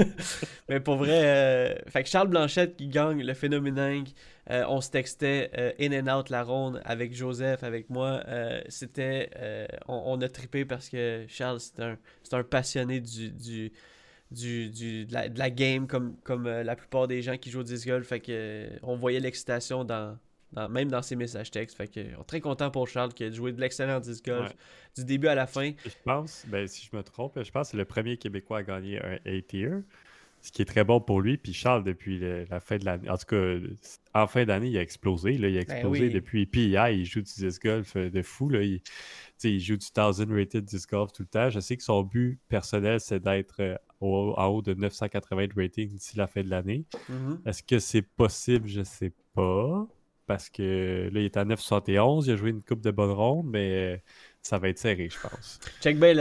mais 0.68 0.80
pour 0.80 0.96
vrai, 0.96 1.24
euh, 1.24 1.74
fait 1.88 2.02
que 2.02 2.08
Charles 2.08 2.28
Blanchette 2.28 2.76
qui 2.76 2.88
gagne 2.88 3.22
le 3.22 3.34
phénoménal. 3.34 4.04
euh, 4.50 4.64
on 4.68 4.80
se 4.80 4.90
textait 4.90 5.50
euh, 5.58 5.72
in 5.80 5.92
and 6.06 6.18
out 6.18 6.30
la 6.30 6.42
ronde 6.42 6.80
avec 6.84 7.14
Joseph, 7.14 7.62
avec 7.64 7.90
moi. 7.90 8.22
C'était. 8.68 9.30
on, 9.88 10.02
on 10.06 10.20
a 10.20 10.28
trippé 10.28 10.64
parce 10.64 10.88
que 10.88 11.24
Charles, 11.28 11.60
c'est 11.60 11.80
un, 11.82 11.98
c'est 12.22 12.34
un 12.34 12.42
passionné 12.44 13.00
du. 13.00 13.30
du 13.30 13.72
du, 14.30 14.70
du- 14.70 15.04
de, 15.06 15.12
la, 15.14 15.28
de 15.28 15.38
la 15.38 15.50
game 15.50 15.86
comme, 15.86 16.16
comme 16.24 16.48
la 16.48 16.74
plupart 16.76 17.06
des 17.08 17.22
gens 17.22 17.36
qui 17.36 17.50
jouent 17.50 17.60
au 17.60 17.62
disc 17.64 17.86
golf. 17.86 18.06
Fait 18.06 18.20
que, 18.20 18.68
on 18.82 18.96
voyait 18.96 19.20
l'excitation 19.20 19.84
dans, 19.84 20.18
dans- 20.52 20.68
même 20.68 20.88
dans 20.90 21.02
ses 21.02 21.16
messages 21.16 21.50
textes. 21.50 21.76
Fait 21.76 21.88
que, 21.88 22.00
on 22.16 22.22
est 22.22 22.26
très 22.26 22.40
content 22.40 22.70
pour 22.70 22.88
Charles 22.88 23.12
qui 23.14 23.24
a 23.24 23.30
joué 23.30 23.52
de 23.52 23.60
l'excellent 23.60 24.00
disc 24.00 24.24
golf 24.24 24.48
Ouais. 24.50 24.56
du 24.96 25.04
début 25.04 25.28
à 25.28 25.34
la 25.34 25.46
fin. 25.46 25.72
Je 25.84 25.90
pense, 26.04 26.44
ben, 26.48 26.66
si 26.66 26.88
je 26.90 26.96
me 26.96 27.02
trompe, 27.02 27.40
je 27.42 27.50
pense 27.50 27.68
que 27.68 27.70
c'est 27.72 27.76
le 27.76 27.84
premier 27.84 28.16
Québécois 28.16 28.58
à 28.58 28.62
gagner 28.62 29.00
un 29.02 29.18
A-tier. 29.26 29.70
Ce 30.44 30.50
qui 30.50 30.60
est 30.60 30.64
très 30.64 30.82
bon 30.82 31.00
pour 31.00 31.20
lui. 31.20 31.36
Puis 31.36 31.52
Charles, 31.52 31.84
depuis 31.84 32.18
le- 32.18 32.46
la 32.50 32.58
fin 32.58 32.76
de 32.76 32.84
l'année, 32.84 33.08
en 33.08 33.16
tout 33.16 33.26
cas, 33.26 33.54
en 34.12 34.26
fin 34.26 34.44
d'année, 34.44 34.70
il 34.70 34.76
a 34.76 34.82
explosé. 34.82 35.38
Là, 35.38 35.46
il 35.48 35.56
a 35.56 35.60
explosé 35.60 36.00
Ben 36.00 36.06
oui. 36.08 36.12
depuis. 36.12 36.46
Puis 36.46 36.64
hier, 36.66 36.88
il 36.90 37.04
joue 37.04 37.20
du 37.22 37.32
disc 37.32 37.62
golf 37.62 37.94
euh, 37.94 38.10
de 38.10 38.22
fou. 38.22 38.48
Là. 38.48 38.60
Il, 38.60 38.80
il 39.44 39.60
joue 39.60 39.76
du 39.76 39.86
1000 39.96 40.36
rated 40.36 40.64
disc 40.64 40.90
golf 40.90 41.12
tout 41.12 41.22
le 41.22 41.28
temps. 41.28 41.48
Je 41.48 41.60
sais 41.60 41.76
que 41.76 41.84
son 41.84 42.02
but 42.02 42.40
personnel, 42.48 42.98
c'est 42.98 43.20
d'être 43.22 43.54
euh, 43.60 43.76
en 44.00 44.46
haut 44.48 44.62
de 44.62 44.74
980 44.74 45.46
de 45.46 45.52
rating 45.54 45.88
d'ici 45.88 46.16
la 46.16 46.26
fin 46.26 46.42
de 46.42 46.50
l'année. 46.50 46.86
Mhm. 47.08 47.40
Est-ce 47.46 47.62
que 47.62 47.78
c'est 47.78 48.02
possible? 48.02 48.66
Je 48.66 48.82
sais 48.82 49.12
pas. 49.36 49.86
Parce 50.32 50.48
que 50.50 51.10
là, 51.12 51.20
il 51.20 51.26
est 51.26 51.36
à 51.36 51.44
971. 51.44 52.26
Il 52.26 52.32
a 52.32 52.36
joué 52.36 52.50
une 52.50 52.62
coupe 52.62 52.80
de 52.80 52.90
bonnes 52.90 53.10
rondes, 53.10 53.46
mais 53.50 53.96
euh, 53.96 53.98
ça 54.42 54.58
va 54.58 54.68
être 54.68 54.78
serré, 54.78 55.08
je 55.08 55.16
pense. 55.28 55.60
Check 55.80 55.98
bien 56.00 56.14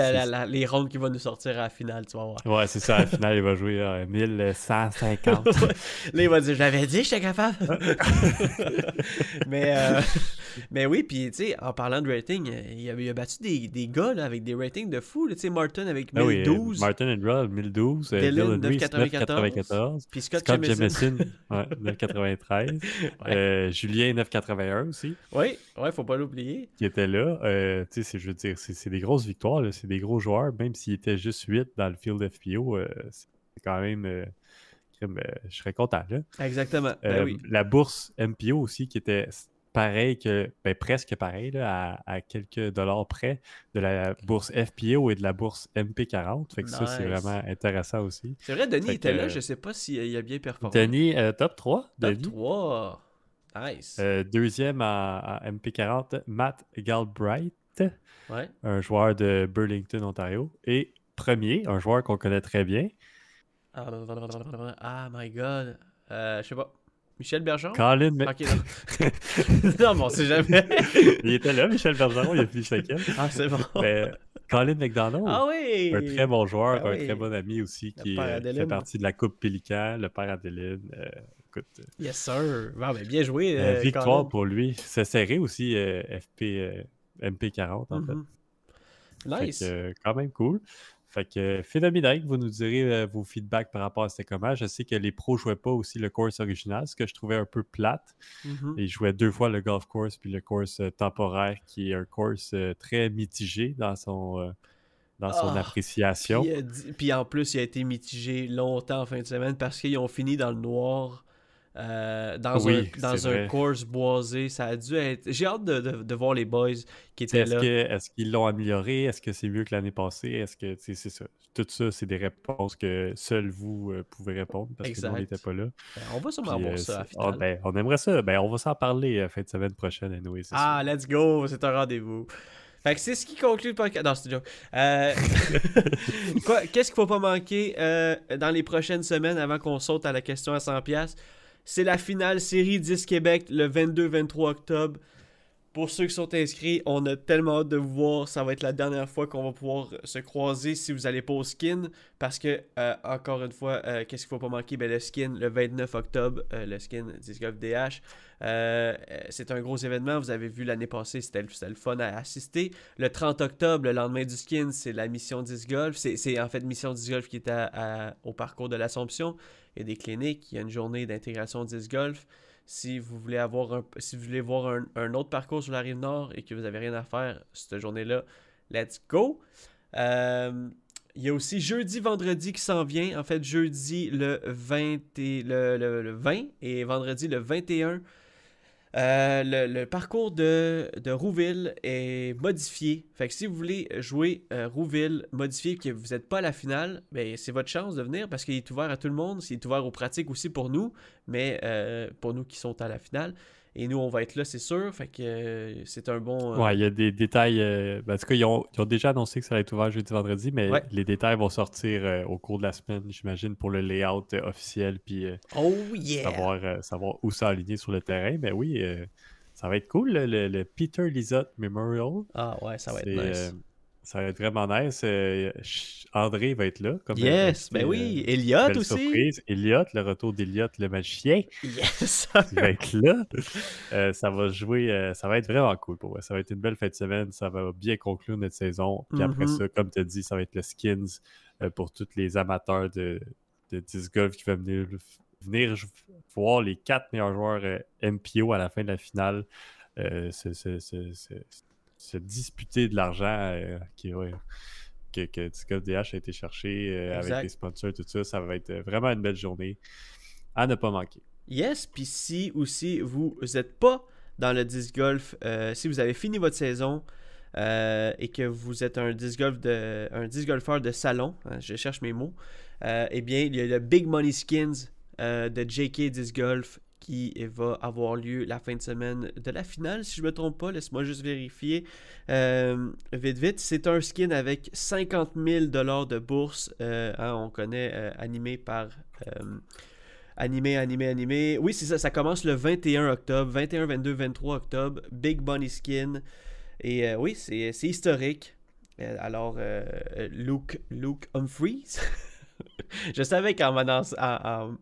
les 0.45 0.65
rondes 0.67 0.89
qui 0.89 0.97
vont 0.97 1.09
nous 1.09 1.19
sortir 1.19 1.51
à 1.57 1.63
la 1.63 1.69
finale, 1.69 2.05
tu 2.05 2.17
vas 2.17 2.25
voir. 2.25 2.37
Ouais, 2.45 2.67
c'est 2.67 2.79
ça. 2.79 2.97
À 2.97 2.99
la 2.99 3.05
finale, 3.07 3.35
il 3.37 3.41
va 3.41 3.55
jouer 3.55 3.81
à 3.81 4.05
1150. 4.05 5.45
Là, 6.13 6.23
il 6.23 6.29
va 6.29 6.39
dire, 6.39 6.53
je 6.53 6.59
l'avais 6.59 6.85
dit, 6.85 7.03
j'étais 7.03 7.19
capable. 7.21 7.55
mais, 9.47 9.73
euh, 9.75 10.01
mais 10.69 10.85
oui, 10.85 11.03
puis 11.03 11.31
tu 11.31 11.45
sais, 11.45 11.55
en 11.61 11.73
parlant 11.73 12.01
de 12.01 12.09
rating, 12.13 12.49
euh, 12.51 12.61
il 12.75 12.89
a, 12.89 12.93
il 12.93 13.09
a 13.09 13.13
battu 13.13 13.37
des, 13.41 13.67
des 13.67 13.87
gars 13.87 14.13
là, 14.13 14.25
avec 14.25 14.43
des 14.43 14.53
ratings 14.55 14.89
de 14.89 14.99
fou. 14.99 15.27
Tu 15.29 15.37
sais, 15.37 15.49
Martin 15.49 15.87
avec 15.87 16.09
Ah 16.15 16.23
oui, 16.23 16.35
euh, 16.41 16.49
1012, 16.49 16.79
Martin 16.79 17.13
Andrell, 17.13 17.47
1012. 17.49 18.13
euh, 18.13 18.19
Dylan, 18.19 18.31
Dylan 18.59 18.65
Reese, 18.65 18.81
994. 18.81 19.41
994. 19.41 20.07
puis 20.11 20.21
Scott, 20.21 20.41
Scott. 20.41 20.63
Jamieson, 20.63 21.17
ouais, 21.49 21.65
993. 21.81 22.71
Ouais. 22.71 23.35
Euh, 23.35 23.71
Julien, 23.71 24.13
981 24.13 24.89
aussi, 24.89 25.15
Oui, 25.33 25.57
ouais, 25.77 25.91
faut 25.91 26.03
pas 26.03 26.17
l'oublier. 26.17 26.69
qui 26.77 26.85
était 26.85 27.07
là. 27.07 27.39
Euh, 27.43 27.83
tu 27.91 28.03
sais, 28.03 28.10
je 28.17 28.27
veux 28.27 28.33
dire, 28.33 28.57
c'est 28.57 28.89
des 28.89 28.99
grosses 28.99 29.25
victoires, 29.25 29.63
c'est 29.73 29.87
des 29.87 29.99
gros 29.99 30.19
joueurs. 30.19 30.51
Même 30.59 30.75
s'il 30.75 30.93
était 30.93 31.17
juste 31.17 31.43
8 31.47 31.69
dans 31.77 31.89
le 31.89 31.95
field 31.95 32.21
FPO, 32.31 32.77
euh, 32.77 32.87
c'est 33.09 33.63
quand 33.63 33.79
même. 33.81 34.05
euh, 34.05 34.25
euh, 35.03 35.07
je 35.49 35.57
serais 35.57 35.73
content, 35.73 36.03
là. 36.09 36.19
Exactement. 36.45 36.93
Ben 37.01 37.23
oui. 37.23 37.39
La 37.49 37.63
bourse 37.63 38.13
MPO 38.19 38.59
aussi, 38.59 38.87
qui 38.87 38.99
était 38.99 39.27
pareil 39.73 40.19
que, 40.19 40.51
ben, 40.63 40.75
presque 40.75 41.15
pareil, 41.15 41.49
là, 41.51 41.93
à, 42.05 42.15
à 42.15 42.21
quelques 42.21 42.71
dollars 42.71 43.07
près 43.07 43.41
de 43.73 43.79
la 43.79 44.13
bourse 44.25 44.51
FPO 44.51 45.09
et 45.09 45.15
de 45.15 45.23
la 45.23 45.33
bourse 45.33 45.69
MP40. 45.75 46.53
Fait 46.53 46.61
que 46.63 46.69
ça, 46.69 46.85
c'est 46.85 47.05
vraiment 47.07 47.41
intéressant 47.47 48.01
aussi. 48.01 48.35
C'est 48.39 48.53
vrai, 48.53 48.67
Denis 48.67 48.87
fait 48.87 48.95
était 48.95 49.11
que- 49.13 49.17
là, 49.17 49.27
je 49.27 49.39
sais 49.39 49.55
pas 49.55 49.73
s'il 49.73 50.15
a 50.15 50.21
bien 50.21 50.37
performé. 50.39 50.73
Denis, 50.79 51.15
top 51.37 51.55
3. 51.55 51.81
Top 51.99 52.11
Denis. 52.11 52.21
3. 52.21 53.01
Nice. 53.55 53.97
Euh, 53.99 54.23
deuxième 54.23 54.81
en, 54.81 55.17
en 55.19 55.37
MP40, 55.51 56.21
Matt 56.27 56.63
Galbraith, 56.77 57.53
Ouais. 58.29 58.49
un 58.63 58.79
joueur 58.81 59.13
de 59.15 59.49
Burlington, 59.51 60.03
Ontario. 60.03 60.51
Et 60.65 60.93
premier, 61.15 61.63
un 61.67 61.79
joueur 61.79 62.03
qu'on 62.03 62.17
connaît 62.17 62.41
très 62.41 62.63
bien, 62.63 62.87
Ah, 63.73 65.09
my 65.11 65.29
god. 65.29 65.77
Euh, 66.11 66.41
je 66.43 66.47
sais 66.47 66.55
pas. 66.55 66.73
Michel 67.19 67.43
Bergeron? 67.43 67.73
Colin. 67.73 68.17
Ok, 68.21 68.39
non. 68.41 69.05
non, 69.79 69.93
mais 69.95 70.01
on 70.01 70.09
sait 70.09 70.25
jamais. 70.25 70.65
il 71.23 71.33
était 71.33 71.53
là, 71.53 71.67
Michel 71.67 71.95
Bergeron, 71.95 72.33
il 72.33 72.39
a 72.41 72.47
fini 72.47 72.63
cinquième. 72.63 72.97
ah, 73.17 73.29
c'est 73.29 73.47
bon. 73.47 73.57
Mais 73.81 74.11
Colin 74.49 74.73
McDonald. 74.75 75.23
Ah 75.27 75.45
oui! 75.47 75.93
Un 75.95 76.01
très 76.01 76.25
bon 76.25 76.45
joueur, 76.47 76.81
Ah 76.83 76.87
un 76.89 76.91
oui. 76.97 77.05
très 77.05 77.15
bon 77.15 77.31
ami 77.31 77.61
aussi 77.61 77.93
Le 77.97 78.03
qui 78.03 78.17
euh, 78.19 78.41
fait 78.53 78.65
partie 78.65 78.97
de 78.97 79.03
la 79.03 79.13
Coupe 79.13 79.39
Pélican, 79.39 79.97
le 79.99 80.09
père 80.09 80.31
Adeline. 80.31 80.81
euh, 80.97 81.05
écoute, 81.47 81.67
euh, 81.79 81.83
Yes, 81.99 82.17
sir. 82.17 82.71
Bon, 82.75 82.91
ben, 82.91 83.05
bien 83.07 83.21
joué. 83.23 83.79
victoire 83.81 84.05
Colin. 84.05 84.23
pour 84.25 84.45
lui. 84.45 84.73
C'est 84.77 85.05
serré 85.05 85.37
aussi, 85.37 85.75
FP, 85.75 86.43
MP40 87.21 87.85
en 87.89 88.01
fait. 88.05 88.13
Mhm. 88.13 88.25
Fait 89.37 89.45
Nice. 89.45 89.59
que, 89.59 89.93
quand 90.03 90.15
même 90.15 90.31
cool. 90.31 90.59
Fait 91.09 91.25
que 91.25 91.61
phénoménal, 91.61 92.23
vous 92.25 92.37
nous 92.37 92.49
direz 92.49 92.83
euh, 92.83 93.05
vos 93.05 93.23
feedbacks 93.25 93.69
par 93.69 93.81
rapport 93.81 94.05
à 94.05 94.09
c'était 94.09 94.23
comment. 94.23 94.55
Je 94.55 94.65
sais 94.65 94.85
que 94.85 94.95
les 94.95 95.11
pros 95.11 95.35
jouaient 95.37 95.57
pas 95.57 95.69
aussi 95.71 95.99
le 95.99 96.09
course 96.09 96.39
original, 96.39 96.87
ce 96.87 96.95
que 96.95 97.05
je 97.05 97.13
trouvais 97.13 97.35
un 97.35 97.45
peu 97.45 97.63
plate. 97.63 98.15
Mhm. 98.45 98.75
Ils 98.77 98.87
jouaient 98.87 99.11
deux 99.13 99.29
fois 99.29 99.49
le 99.49 99.59
golf 99.61 99.85
course 99.87 100.15
puis 100.17 100.31
le 100.31 100.39
course 100.39 100.79
euh, 100.79 100.89
temporaire, 100.89 101.57
qui 101.65 101.91
est 101.91 101.95
un 101.95 102.05
course 102.05 102.51
euh, 102.53 102.73
très 102.79 103.09
mitigé 103.09 103.75
dans 103.77 103.95
son, 103.97 104.53
dans 105.19 105.33
son 105.33 105.49
Ah, 105.49 105.59
appréciation. 105.59 106.43
Puis, 106.43 106.93
puis 106.97 107.13
en 107.13 107.25
plus, 107.25 107.53
il 107.55 107.59
a 107.59 107.63
été 107.63 107.83
mitigé 107.83 108.47
longtemps 108.47 109.01
en 109.01 109.05
fin 109.05 109.19
de 109.19 109.27
semaine 109.27 109.57
parce 109.57 109.81
qu'ils 109.81 109.97
ont 109.97 110.07
fini 110.07 110.37
dans 110.37 110.51
le 110.51 110.61
noir. 110.61 111.25
Euh, 111.77 112.37
dans 112.37 112.59
Oui, 112.65 112.89
un, 112.97 112.99
dans 113.01 113.27
un 113.27 113.47
course 113.47 113.83
boisé, 113.85 114.49
ça 114.49 114.65
a 114.65 114.75
dû 114.75 114.95
être. 114.95 115.23
J'ai 115.31 115.45
hâte 115.45 115.63
de, 115.63 115.79
de- 115.79 116.03
de 116.03 116.15
voir 116.15 116.33
les 116.33 116.43
boys 116.45 116.71
qui 117.15 117.23
étaient 117.23 117.39
Est-ce 117.39 117.53
là. 117.53 117.61
que- 117.61 117.93
est-ce 117.93 118.09
qu'ils 118.09 118.31
l'ont 118.31 118.45
amélioré? 118.45 119.03
Est-ce 119.05 119.21
que 119.21 119.31
c'est 119.31 119.47
mieux 119.47 119.63
que 119.63 119.73
l'année 119.73 119.91
passée? 119.91 120.31
Est-ce 120.31 120.57
que 120.57 120.75
c'est 120.77 120.95
ça? 120.95 121.25
Tout 121.53 121.65
ça, 121.67 121.91
c'est 121.91 122.05
des 122.05 122.15
réponses 122.17 122.75
que 122.77 123.11
seuls 123.15 123.49
vous 123.49 123.91
euh, 123.91 124.05
pouvez 124.09 124.33
répondre 124.33 124.69
parce 124.77 124.89
que 124.91 125.05
nous, 125.07 125.17
n'était 125.17 125.37
pas 125.37 125.51
là. 125.53 125.65
Ben, 125.95 126.01
on 126.15 126.19
va 126.19 126.31
sûrement 126.31 126.53
Puis, 126.55 126.61
voir 126.63 126.73
euh, 126.73 126.77
ça 126.77 126.95
à 126.95 126.99
la 126.99 127.03
finale. 127.05 127.37
ben, 127.37 127.59
on 127.65 127.75
aimerait 127.75 127.97
ça. 127.97 128.21
Ben, 128.21 128.39
on 128.39 128.49
va 128.49 128.57
s'en 128.57 128.73
parler 128.75 129.17
euh, 129.19 129.27
fin 129.29 129.41
de 129.41 129.49
semaine 129.49 129.73
prochaine, 129.73 130.21
c'est 130.43 130.49
Ah, 130.53 130.81
sûr. 130.83 130.93
let's 130.93 131.07
go, 131.07 131.47
c'est 131.47 131.61
un 131.63 131.71
rendez-vous. 131.77 132.25
Fait 132.83 132.95
que 132.95 133.01
c'est 133.01 133.15
ce 133.15 133.25
qui 133.25 133.35
conclut 133.35 133.69
le 133.71 133.75
podcast. 133.75 134.05
Non, 134.05 134.15
c'est 134.15 134.25
une 134.29 134.31
joke. 134.35 134.47
Euh, 134.73 135.13
Qu'est-ce 136.71 136.89
qu'il 136.89 136.95
faut 136.95 137.05
pas 137.05 137.19
manquer 137.19 137.75
euh, 137.77 138.15
dans 138.37 138.49
les 138.49 138.63
prochaines 138.63 139.03
semaines 139.03 139.37
avant 139.37 139.59
qu'on 139.59 139.79
saute 139.79 140.05
à 140.05 140.11
la 140.11 140.21
question 140.21 140.53
à 140.53 140.57
100$? 140.59 141.15
C'est 141.65 141.83
la 141.83 141.97
finale 141.97 142.41
série 142.41 142.79
10 142.79 143.05
Québec 143.05 143.45
le 143.49 143.67
22-23 143.67 144.49
octobre. 144.49 144.99
Pour 145.73 145.89
ceux 145.89 146.07
qui 146.07 146.13
sont 146.13 146.33
inscrits, 146.33 146.81
on 146.85 147.05
a 147.05 147.15
tellement 147.15 147.59
hâte 147.59 147.69
de 147.69 147.77
vous 147.77 147.93
voir. 147.93 148.27
Ça 148.27 148.43
va 148.43 148.51
être 148.51 148.61
la 148.61 148.73
dernière 148.73 149.09
fois 149.09 149.25
qu'on 149.25 149.43
va 149.43 149.53
pouvoir 149.53 149.87
se 150.03 150.19
croiser 150.19 150.75
si 150.75 150.91
vous 150.91 151.07
allez 151.07 151.21
pas 151.21 151.33
au 151.33 151.45
skin. 151.45 151.83
Parce 152.19 152.39
que, 152.39 152.61
euh, 152.77 152.95
encore 153.05 153.41
une 153.41 153.53
fois, 153.53 153.81
euh, 153.85 154.03
qu'est-ce 154.05 154.23
qu'il 154.23 154.29
faut 154.29 154.39
pas 154.39 154.49
manquer? 154.49 154.75
Ben, 154.75 154.89
le 154.89 154.99
skin, 154.99 155.33
le 155.39 155.47
29 155.47 155.95
octobre, 155.95 156.43
euh, 156.51 156.65
le 156.65 156.77
skin 156.77 157.07
Disc 157.21 157.39
Golf 157.39 157.57
DH. 157.57 158.01
Euh, 158.41 158.95
euh, 159.11 159.19
c'est 159.29 159.51
un 159.51 159.61
gros 159.61 159.77
événement. 159.77 160.19
Vous 160.19 160.31
avez 160.31 160.49
vu 160.49 160.63
l'année 160.63 160.87
passée, 160.87 161.21
c'était 161.21 161.41
le, 161.41 161.75
fun 161.75 161.99
à 161.99 162.17
assister. 162.17 162.71
Le 162.97 163.09
30 163.09 163.41
octobre, 163.41 163.85
le 163.85 163.93
lendemain 163.93 164.25
du 164.25 164.35
skin, 164.35 164.71
c'est 164.71 164.93
la 164.93 165.07
mission 165.07 165.41
Disc 165.41 165.69
Golf. 165.69 165.95
C'est, 165.95 166.39
en 166.39 166.49
fait 166.49 166.63
mission 166.63 166.93
Disc 166.93 167.09
Golf 167.09 167.27
qui 167.27 167.37
est 167.37 167.51
au 168.23 168.33
parcours 168.33 168.69
de 168.69 168.75
l'Assomption. 168.75 169.35
Il 169.75 169.79
y 169.79 169.83
a 169.83 169.85
des 169.85 169.95
cliniques, 169.95 170.51
il 170.51 170.55
y 170.55 170.57
a 170.57 170.61
une 170.61 170.69
journée 170.69 171.05
d'intégration 171.05 171.63
Disc 171.63 171.89
Golf. 171.89 172.27
Si 172.65 172.99
vous 172.99 173.19
voulez 173.19 173.37
avoir 173.37 173.83
si 173.97 174.15
vous 174.15 174.23
voulez 174.23 174.41
voir 174.41 174.81
un, 174.95 175.13
autre 175.13 175.29
parcours 175.29 175.61
sur 175.61 175.73
la 175.73 175.81
rive 175.81 175.97
nord 175.97 176.31
et 176.35 176.43
que 176.43 176.55
vous 176.55 176.61
n'avez 176.61 176.79
rien 176.79 176.93
à 176.93 177.03
faire 177.03 177.43
cette 177.53 177.79
journée-là, 177.79 178.23
let's 178.69 179.01
go. 179.09 179.39
Euh, 179.97 180.69
il 181.15 181.23
y 181.23 181.29
a 181.29 181.33
aussi 181.33 181.59
jeudi, 181.59 181.99
vendredi 181.99 182.53
qui 182.53 182.61
s'en 182.61 182.83
vient. 182.83 183.19
En 183.19 183.23
fait, 183.23 183.43
jeudi 183.43 184.09
le 184.09 184.39
20 184.45 185.17
et, 185.17 185.43
le 185.43 186.11
20 186.11 186.43
et 186.61 186.83
vendredi 186.83 187.27
le 187.27 187.37
21. 187.37 188.01
Euh, 188.97 189.43
le, 189.45 189.85
parcours 189.85 190.31
de, 190.31 190.89
Rouville 191.07 191.75
est 191.83 192.39
modifié. 192.41 193.05
Fait 193.13 193.31
si 193.31 193.45
vous 193.45 193.55
voulez 193.55 193.87
jouer 193.97 194.43
euh, 194.51 194.67
Rouville 194.67 195.27
modifié 195.31 195.77
que 195.77 195.89
vous 195.89 196.07
n'êtes 196.07 196.27
pas 196.27 196.39
à 196.39 196.41
la 196.41 196.51
finale, 196.51 197.03
ben, 197.11 197.37
c'est 197.37 197.51
votre 197.51 197.69
chance 197.69 197.95
de 197.95 198.01
venir 198.01 198.27
parce 198.27 198.43
qu'il 198.43 198.55
est 198.55 198.69
ouvert 198.71 198.89
à 198.89 198.97
tout 198.97 199.07
le 199.07 199.13
monde. 199.13 199.41
Il 199.49 199.53
est 199.53 199.65
ouvert 199.65 199.85
aux 199.85 199.91
pratiques 199.91 200.29
aussi 200.29 200.49
pour 200.49 200.69
nous. 200.69 200.91
mais 201.27 201.59
euh, 201.63 202.09
pour 202.19 202.33
nous 202.33 202.43
qui 202.43 202.57
sont 202.57 202.81
à 202.81 202.87
la 202.87 202.99
finale. 202.99 203.33
Et 203.73 203.87
nous, 203.87 203.97
on 203.97 204.09
va 204.09 204.21
être 204.21 204.35
là, 204.35 204.43
c'est 204.43 204.59
sûr. 204.59 204.93
Fait 204.93 205.07
que 205.07 205.23
euh, 205.23 205.85
c'est 205.85 206.09
un 206.09 206.19
bon. 206.19 206.53
euh, 206.53 206.57
Ouais, 206.57 206.75
il 206.75 206.81
y 206.81 206.83
a 206.83 206.89
des 206.89 207.11
détails. 207.13 207.61
euh, 207.61 208.01
ben, 208.05 208.15
en 208.15 208.17
tout 208.17 208.25
cas, 208.25 208.35
ils 208.35 208.43
ont, 208.43 208.65
ils 208.73 208.81
ont 208.81 208.85
déjà 208.85 209.11
annoncé 209.11 209.39
que 209.39 209.45
ça 209.45 209.55
va 209.55 209.61
être 209.61 209.71
ouvert 209.71 209.89
jeudi, 209.91 210.11
vendredi, 210.11 210.51
mais 210.51 210.69
Ouais. 210.69 210.83
les 210.91 211.05
détails 211.05 211.37
vont 211.37 211.47
sortir 211.49 212.25
au 212.29 212.37
cours 212.37 212.57
de 212.57 212.63
la 212.63 212.73
semaine, 212.73 213.03
j'imagine, 213.07 213.55
pour 213.55 213.69
le 213.69 213.79
layout 213.79 214.27
officiel, 214.43 214.99
puis 214.99 215.25
Oh 215.55 215.73
yeah! 215.95 216.23
savoir, 216.23 216.83
savoir 216.83 217.15
où 217.23 217.31
s'aligner 217.31 217.77
sur 217.77 217.93
le 217.93 218.01
terrain. 218.01 218.37
Mais 218.41 218.51
oui, 218.51 218.83
ça 219.53 219.69
va 219.69 219.77
être 219.77 219.87
cool, 219.87 220.11
le, 220.11 220.47
le- 220.47 220.65
Peter 220.65 221.09
Lizotte 221.09 221.51
Memorial. 221.57 222.23
Ah 222.33 222.61
ouais, 222.63 222.77
ça 222.77 222.91
va 222.91 222.99
être 223.01 223.07
nice. 223.09 223.53
Ça 224.03 224.21
va 224.21 224.27
être 224.29 224.37
vraiment 224.37 224.67
nice. 224.67 225.01
Euh, 225.03 225.51
André 226.13 226.53
va 226.53 226.65
être 226.65 226.79
là. 226.79 226.97
Comme 227.05 227.17
yes, 227.17 227.69
ben 227.71 227.85
oui. 227.85 228.23
euh, 228.27 228.31
Elliot 228.33 228.67
belle 228.67 228.77
aussi. 228.79 228.89
surprise. 228.97 229.41
Elliot, 229.47 229.85
le 229.93 230.01
retour 230.01 230.33
d'Elliot, 230.33 230.67
le 230.79 230.89
magicien, 230.89 231.41
Yes! 231.63 232.27
qui 232.49 232.55
va 232.55 232.69
être 232.69 232.93
là. 232.93 233.25
Euh, 233.93 234.11
ça 234.13 234.29
va 234.29 234.49
jouer, 234.49 234.91
euh, 234.91 235.13
ça 235.13 235.27
va 235.27 235.37
être 235.37 235.47
vraiment 235.47 235.75
cool 235.77 235.97
pour 235.97 236.09
moi. 236.11 236.21
Ça 236.21 236.33
va 236.33 236.39
être 236.39 236.51
une 236.51 236.59
belle 236.59 236.75
fin 236.75 236.87
de 236.89 236.93
semaine. 236.93 237.31
Ça 237.31 237.49
va 237.49 237.71
bien 237.73 237.95
conclure 237.97 238.37
notre 238.37 238.55
saison. 238.55 239.05
Puis 239.09 239.21
après 239.23 239.45
Mhm. 239.45 239.57
ça, 239.57 239.69
comme 239.69 239.89
tu 239.89 239.99
as 239.99 240.03
dit, 240.03 240.23
ça 240.23 240.35
va 240.35 240.41
être 240.41 240.55
le 240.55 240.61
skins 240.61 241.07
pour 241.75 241.91
tous 241.91 242.07
les 242.15 242.37
amateurs 242.37 242.89
de, 242.89 243.19
de 243.71 243.79
disc 243.79 244.13
golf 244.13 244.35
qui 244.35 244.43
veulent 244.45 244.63
venir, 245.41 245.75
voir 246.35 246.61
les 246.61 246.75
quatre 246.75 247.07
meilleurs 247.13 247.33
joueurs 247.33 247.61
MPO 248.03 248.51
à 248.53 248.57
la 248.57 248.69
fin 248.69 248.83
de 248.83 248.89
la 248.89 248.97
finale 248.97 249.45
euh, 249.99 250.29
se, 252.01 252.17
disputer 252.17 252.87
de 252.87 252.95
l'argent 252.95 253.25
euh, 253.53 253.79
qui 253.95 254.13
ouais, 254.13 254.33
que, 255.13 255.25
que 255.25 255.79
DH 255.79 256.13
a 256.13 256.17
été 256.17 256.31
cherché 256.31 256.89
euh, 256.89 257.19
avec 257.19 257.43
les 257.43 257.49
sponsors, 257.49 257.93
tout 257.93 258.03
ça. 258.05 258.23
Ça 258.23 258.39
va 258.39 258.55
être 258.55 258.69
euh, 258.69 258.81
vraiment 258.81 259.09
une 259.09 259.21
belle 259.21 259.35
journée 259.35 259.77
à 260.55 260.67
ne 260.67 260.75
pas 260.75 260.91
manquer. 260.91 261.21
Yes, 261.47 261.85
puis 261.85 262.05
si 262.05 262.51
aussi 262.55 262.99
vous 263.01 263.37
n'êtes 263.53 263.79
pas 263.79 264.05
dans 264.39 264.53
le 264.53 264.65
disc 264.65 264.95
golf, 264.95 265.35
euh, 265.43 265.73
si 265.73 265.87
vous 265.87 265.99
avez 265.99 266.13
fini 266.13 266.37
votre 266.37 266.55
saison 266.55 267.03
euh, 267.57 268.13
et 268.19 268.29
que 268.29 268.43
vous 268.43 268.83
êtes 268.83 268.97
un 268.97 269.13
disc 269.13 269.37
golf 269.37 269.59
de, 269.59 270.07
un 270.11 270.27
disc 270.27 270.47
golfeur 270.47 270.81
de 270.81 270.91
salon, 270.91 271.35
hein, 271.45 271.59
je 271.59 271.75
cherche 271.75 272.01
mes 272.01 272.13
mots, 272.13 272.33
euh, 272.83 273.07
eh 273.11 273.21
bien 273.21 273.41
il 273.41 273.55
y 273.55 273.61
a 273.61 273.67
le 273.67 273.79
Big 273.79 274.07
Money 274.07 274.31
Skins 274.31 274.89
de 275.19 275.65
JK 275.69 276.09
Disc 276.09 276.35
Golf 276.35 276.79
qui 277.01 277.33
va 277.53 277.77
avoir 277.81 278.15
lieu 278.15 278.45
la 278.45 278.59
fin 278.59 278.75
de 278.75 278.81
semaine 278.81 279.31
de 279.35 279.51
la 279.51 279.63
finale, 279.65 280.05
si 280.05 280.15
je 280.15 280.21
me 280.21 280.31
trompe 280.31 280.57
pas, 280.57 280.71
laisse-moi 280.71 281.03
juste 281.03 281.23
vérifier 281.23 281.83
Euh, 282.29 282.91
vite 283.11 283.37
vite. 283.39 283.59
C'est 283.59 283.87
un 283.87 283.99
skin 283.99 284.31
avec 284.31 284.69
50 284.71 285.31
000 285.35 285.65
dollars 285.65 286.07
de 286.07 286.19
bourse, 286.19 286.73
euh, 286.79 287.13
hein, 287.17 287.33
on 287.33 287.49
connaît, 287.49 287.91
euh, 287.93 288.11
animé 288.17 288.57
par 288.57 288.87
Animé, 290.37 290.77
animé, 290.77 291.07
animé. 291.07 291.57
Oui, 291.59 291.73
c'est 291.73 291.85
ça. 291.85 291.97
Ça 291.99 292.09
commence 292.09 292.45
le 292.45 292.53
21 292.53 293.11
octobre. 293.11 293.51
21, 293.51 293.85
22, 293.85 294.13
23 294.13 294.55
octobre. 294.55 295.01
Big 295.11 295.41
Bunny 295.41 295.69
Skin. 295.69 296.21
Et 296.79 297.13
oui, 297.15 297.35
c'est 297.35 297.69
historique. 297.83 298.55
Alors, 299.19 299.57
Luke, 300.31 300.79
Luke 300.89 301.29
Humphreys. 301.35 301.83
je 303.15 303.23
savais 303.23 303.55
qu'en 303.55 303.75
en, 303.77 304.01
en- 304.17 304.75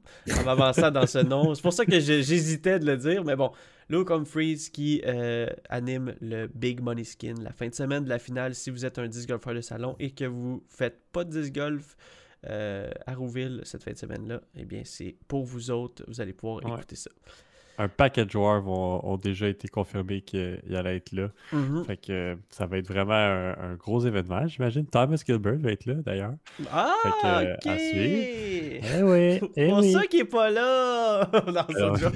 m'avançant 0.45 0.91
dans 0.91 1.07
ce 1.07 1.19
nom, 1.19 1.53
c'est 1.55 1.61
pour 1.61 1.73
ça 1.73 1.85
que 1.85 1.99
j'hésitais 1.99 2.79
de 2.79 2.85
le 2.85 2.97
dire, 2.97 3.23
mais 3.23 3.35
bon, 3.35 3.51
Luke 3.89 4.11
Humphreys 4.11 4.57
qui 4.71 5.01
euh, 5.05 5.47
anime 5.69 6.15
le 6.21 6.47
Big 6.47 6.79
Money 6.81 7.03
Skin 7.03 7.35
la 7.41 7.51
fin 7.51 7.67
de 7.67 7.73
semaine 7.75 8.03
de 8.03 8.09
la 8.09 8.19
finale. 8.19 8.53
Si 8.55 8.69
vous 8.69 8.85
êtes 8.85 8.99
un 8.99 9.07
disc 9.07 9.27
golfeur 9.27 9.53
de 9.55 9.61
salon 9.61 9.95
et 9.99 10.11
que 10.11 10.25
vous 10.25 10.63
faites 10.69 10.99
pas 11.11 11.23
de 11.23 11.31
disc 11.41 11.53
golf, 11.53 11.95
euh, 12.49 12.89
à 13.05 13.15
Rouville 13.15 13.61
cette 13.65 13.83
fin 13.83 13.91
de 13.91 13.97
semaine-là, 13.97 14.41
eh 14.55 14.63
bien, 14.63 14.81
c'est 14.85 15.15
pour 15.27 15.43
vous 15.43 15.71
autres. 15.71 16.03
Vous 16.07 16.21
allez 16.21 16.33
pouvoir 16.33 16.63
Ouais. 16.63 16.71
écouter 16.77 16.95
ça. 16.95 17.09
Un 17.79 17.87
paquet 17.87 18.25
de 18.25 18.29
joueurs 18.29 18.61
vont- 18.61 19.03
ont 19.03 19.15
déjà 19.17 19.47
été 19.47 19.67
confirmés 19.69 20.21
qu'ils 20.21 20.59
allaient 20.75 20.97
être 20.97 21.11
là. 21.13 21.29
Mhm. 21.53 21.85
Fait 21.85 21.95
que 21.97 22.11
euh, 22.11 22.35
ça 22.49 22.65
va 22.65 22.77
être 22.77 22.87
vraiment 22.87 23.13
un, 23.13 23.51
un 23.57 23.75
gros 23.75 24.01
événement, 24.05 24.45
j'imagine. 24.47 24.85
Thomas 24.85 25.23
Gilbert 25.25 25.57
va 25.57 25.71
être 25.71 25.85
là, 25.85 25.93
d'ailleurs. 25.95 26.33
Ah, 26.71 26.93
Fait 27.03 27.09
que, 27.09 27.25
euh, 27.27 27.53
ok. 27.55 27.67
à 27.67 27.75
Eh 27.79 29.03
oui, 29.03 29.39
C'est 29.55 29.65
eh 29.65 29.69
pour 29.69 29.79
oui. 29.79 29.91
ça 29.93 30.05
qu'il 30.07 30.19
est 30.19 30.25
pas 30.25 30.49
là. 30.49 31.29
Joke. 31.99 32.13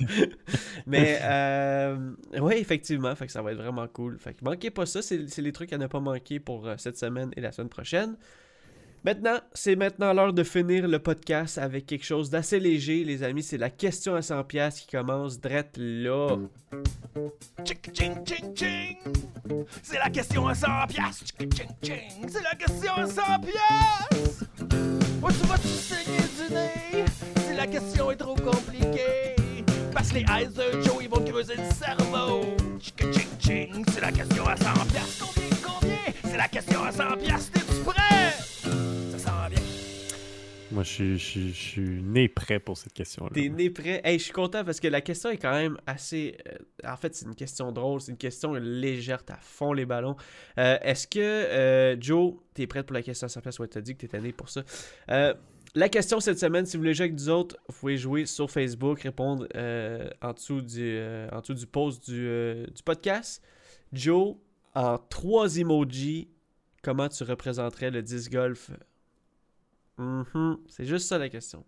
Mais 0.85 1.17
euh, 1.21 2.11
oui, 2.41 2.55
effectivement, 2.57 3.15
fait 3.15 3.25
que 3.27 3.31
ça 3.31 3.41
va 3.41 3.51
être 3.53 3.57
vraiment 3.57 3.87
cool. 3.87 4.17
Fait 4.19 4.33
que 4.33 4.43
manquez 4.43 4.69
pas 4.69 4.85
ça, 4.85 5.01
c'est 5.01 5.29
c'est 5.29 5.41
les 5.41 5.51
trucs 5.53 5.71
à 5.73 5.77
ne 5.77 5.87
pas 5.87 5.99
manquer 6.01 6.39
pour 6.39 6.67
cette 6.77 6.97
semaine 6.97 7.31
et 7.37 7.41
la 7.41 7.51
semaine 7.51 7.69
prochaine. 7.69 8.15
Maintenant, 9.05 9.37
c'est 9.53 9.75
maintenant 9.75 10.13
l'heure 10.13 10.31
de 10.31 10.43
finir 10.43 10.87
le 10.87 10.97
podcast 10.97 11.57
avec 11.57 11.85
quelque 11.85 12.05
chose 12.05 12.29
d'assez 12.29 12.57
léger, 12.57 13.03
les 13.03 13.21
amis. 13.21 13.43
C'est 13.43 13.57
la 13.57 13.69
question 13.69 14.15
à 14.15 14.21
100$ 14.21 14.45
piastres 14.45 14.81
qui 14.83 14.95
commence 14.95 15.41
drette 15.41 15.75
là. 15.75 16.37
C'est 19.81 19.97
la 19.97 20.09
question 20.09 20.47
à 20.47 20.55
100 20.55 20.67
piastres. 20.87 21.25
Ching, 21.37 21.51
ching, 21.53 21.73
ching. 21.81 22.29
C'est 22.29 22.43
la 22.43 22.55
question 22.55 22.93
à 22.93 23.05
100 23.05 23.21
piastres. 23.41 24.45
Où 25.21 25.31
tu 25.31 25.47
vas-tu 25.47 25.67
saigner 25.67 26.23
du 26.37 26.53
nez? 26.53 27.05
Si 27.45 27.55
la 27.57 27.67
question 27.67 28.09
est 28.09 28.15
trop 28.15 28.35
compliquée. 28.35 29.35
Parce 29.93 30.09
que 30.09 30.15
les 30.15 30.21
eyes 30.21 30.47
de 30.47 30.81
Joe, 30.81 30.99
ils 31.01 31.09
vont 31.09 31.19
te 31.19 31.29
creuser 31.29 31.55
le 31.57 31.69
cerveau. 31.75 32.55
C'est 32.79 34.01
la 34.01 34.13
question 34.13 34.47
à 34.47 34.55
100 34.55 34.63
piastres. 34.85 35.25
Combien, 35.27 35.49
combien? 35.61 36.13
C'est 36.23 36.37
la 36.37 36.47
question 36.47 36.83
à 36.85 36.91
100 36.93 37.17
piastres. 37.17 37.51
T'es-tu 37.51 37.81
prêt? 37.83 38.22
Moi, 40.73 40.81
je 40.81 41.17
suis, 41.17 42.01
né 42.01 42.27
prêt 42.27 42.59
pour 42.59 42.77
cette 42.77 42.93
question-là. 42.93 43.29
T'es 43.31 43.49
né 43.49 43.69
prêt? 43.69 44.01
Hey, 44.03 44.17
je 44.17 44.23
suis 44.23 44.33
content 44.33 44.65
parce 44.65 44.79
que 44.79 44.87
la 44.87 45.01
question 45.01 45.29
est 45.29 45.37
quand 45.37 45.51
même 45.53 45.77
assez. 45.85 46.35
euh, 46.47 46.91
en 46.91 46.97
fait, 46.97 47.13
c'est 47.13 47.25
une 47.25 47.35
question 47.35 47.71
drôle, 47.71 48.01
c'est 48.01 48.11
une 48.11 48.17
question 48.17 48.55
légère, 48.55 49.21
à 49.29 49.37
fond 49.37 49.73
les 49.73 49.85
ballons. 49.85 50.15
Euh, 50.57 50.77
Est-ce 50.81 51.07
que, 51.07 51.19
euh, 51.19 51.95
Joe, 52.01 52.33
t'es 52.55 52.65
prêt 52.65 52.83
pour 52.83 52.95
la 52.95 53.03
question 53.03 53.25
à 53.25 53.29
100 53.29 53.41
pièces? 53.41 53.59
Ouais, 53.59 53.67
t'as 53.67 53.81
dit 53.81 53.93
que 53.93 53.99
t'étais 53.99 54.19
né 54.19 54.31
pour 54.31 54.49
ça. 54.49 54.63
La 55.75 55.89
question 55.89 56.19
cette 56.19 56.37
semaine, 56.39 56.65
si 56.67 56.77
vous 56.77 56.81
voulez 56.81 56.93
jouer 56.93 57.05
avec 57.05 57.17
nous 57.17 57.29
autres, 57.29 57.55
vous 57.67 57.75
pouvez 57.79 57.97
jouer 57.97 58.25
sur 58.25 58.49
Facebook, 58.49 59.01
répondre 59.01 59.47
en, 60.21 60.33
dessous 60.33 60.61
du, 60.61 60.99
en 61.31 61.39
dessous 61.39 61.53
du 61.55 61.67
post 61.67 62.09
du, 62.09 62.65
du 62.75 62.83
podcast. 62.83 63.43
Joe, 63.91 64.35
en 64.75 64.97
trois 64.97 65.57
emojis, 65.57 66.29
comment 66.83 67.09
tu 67.09 67.23
représenterais 67.23 67.91
le 67.91 68.01
disc 68.01 68.31
golf? 68.31 68.71
Mhm, 70.03 70.57
C'est 70.67 70.85
juste 70.85 71.07
ça 71.07 71.17
la 71.17 71.29
question. 71.29 71.63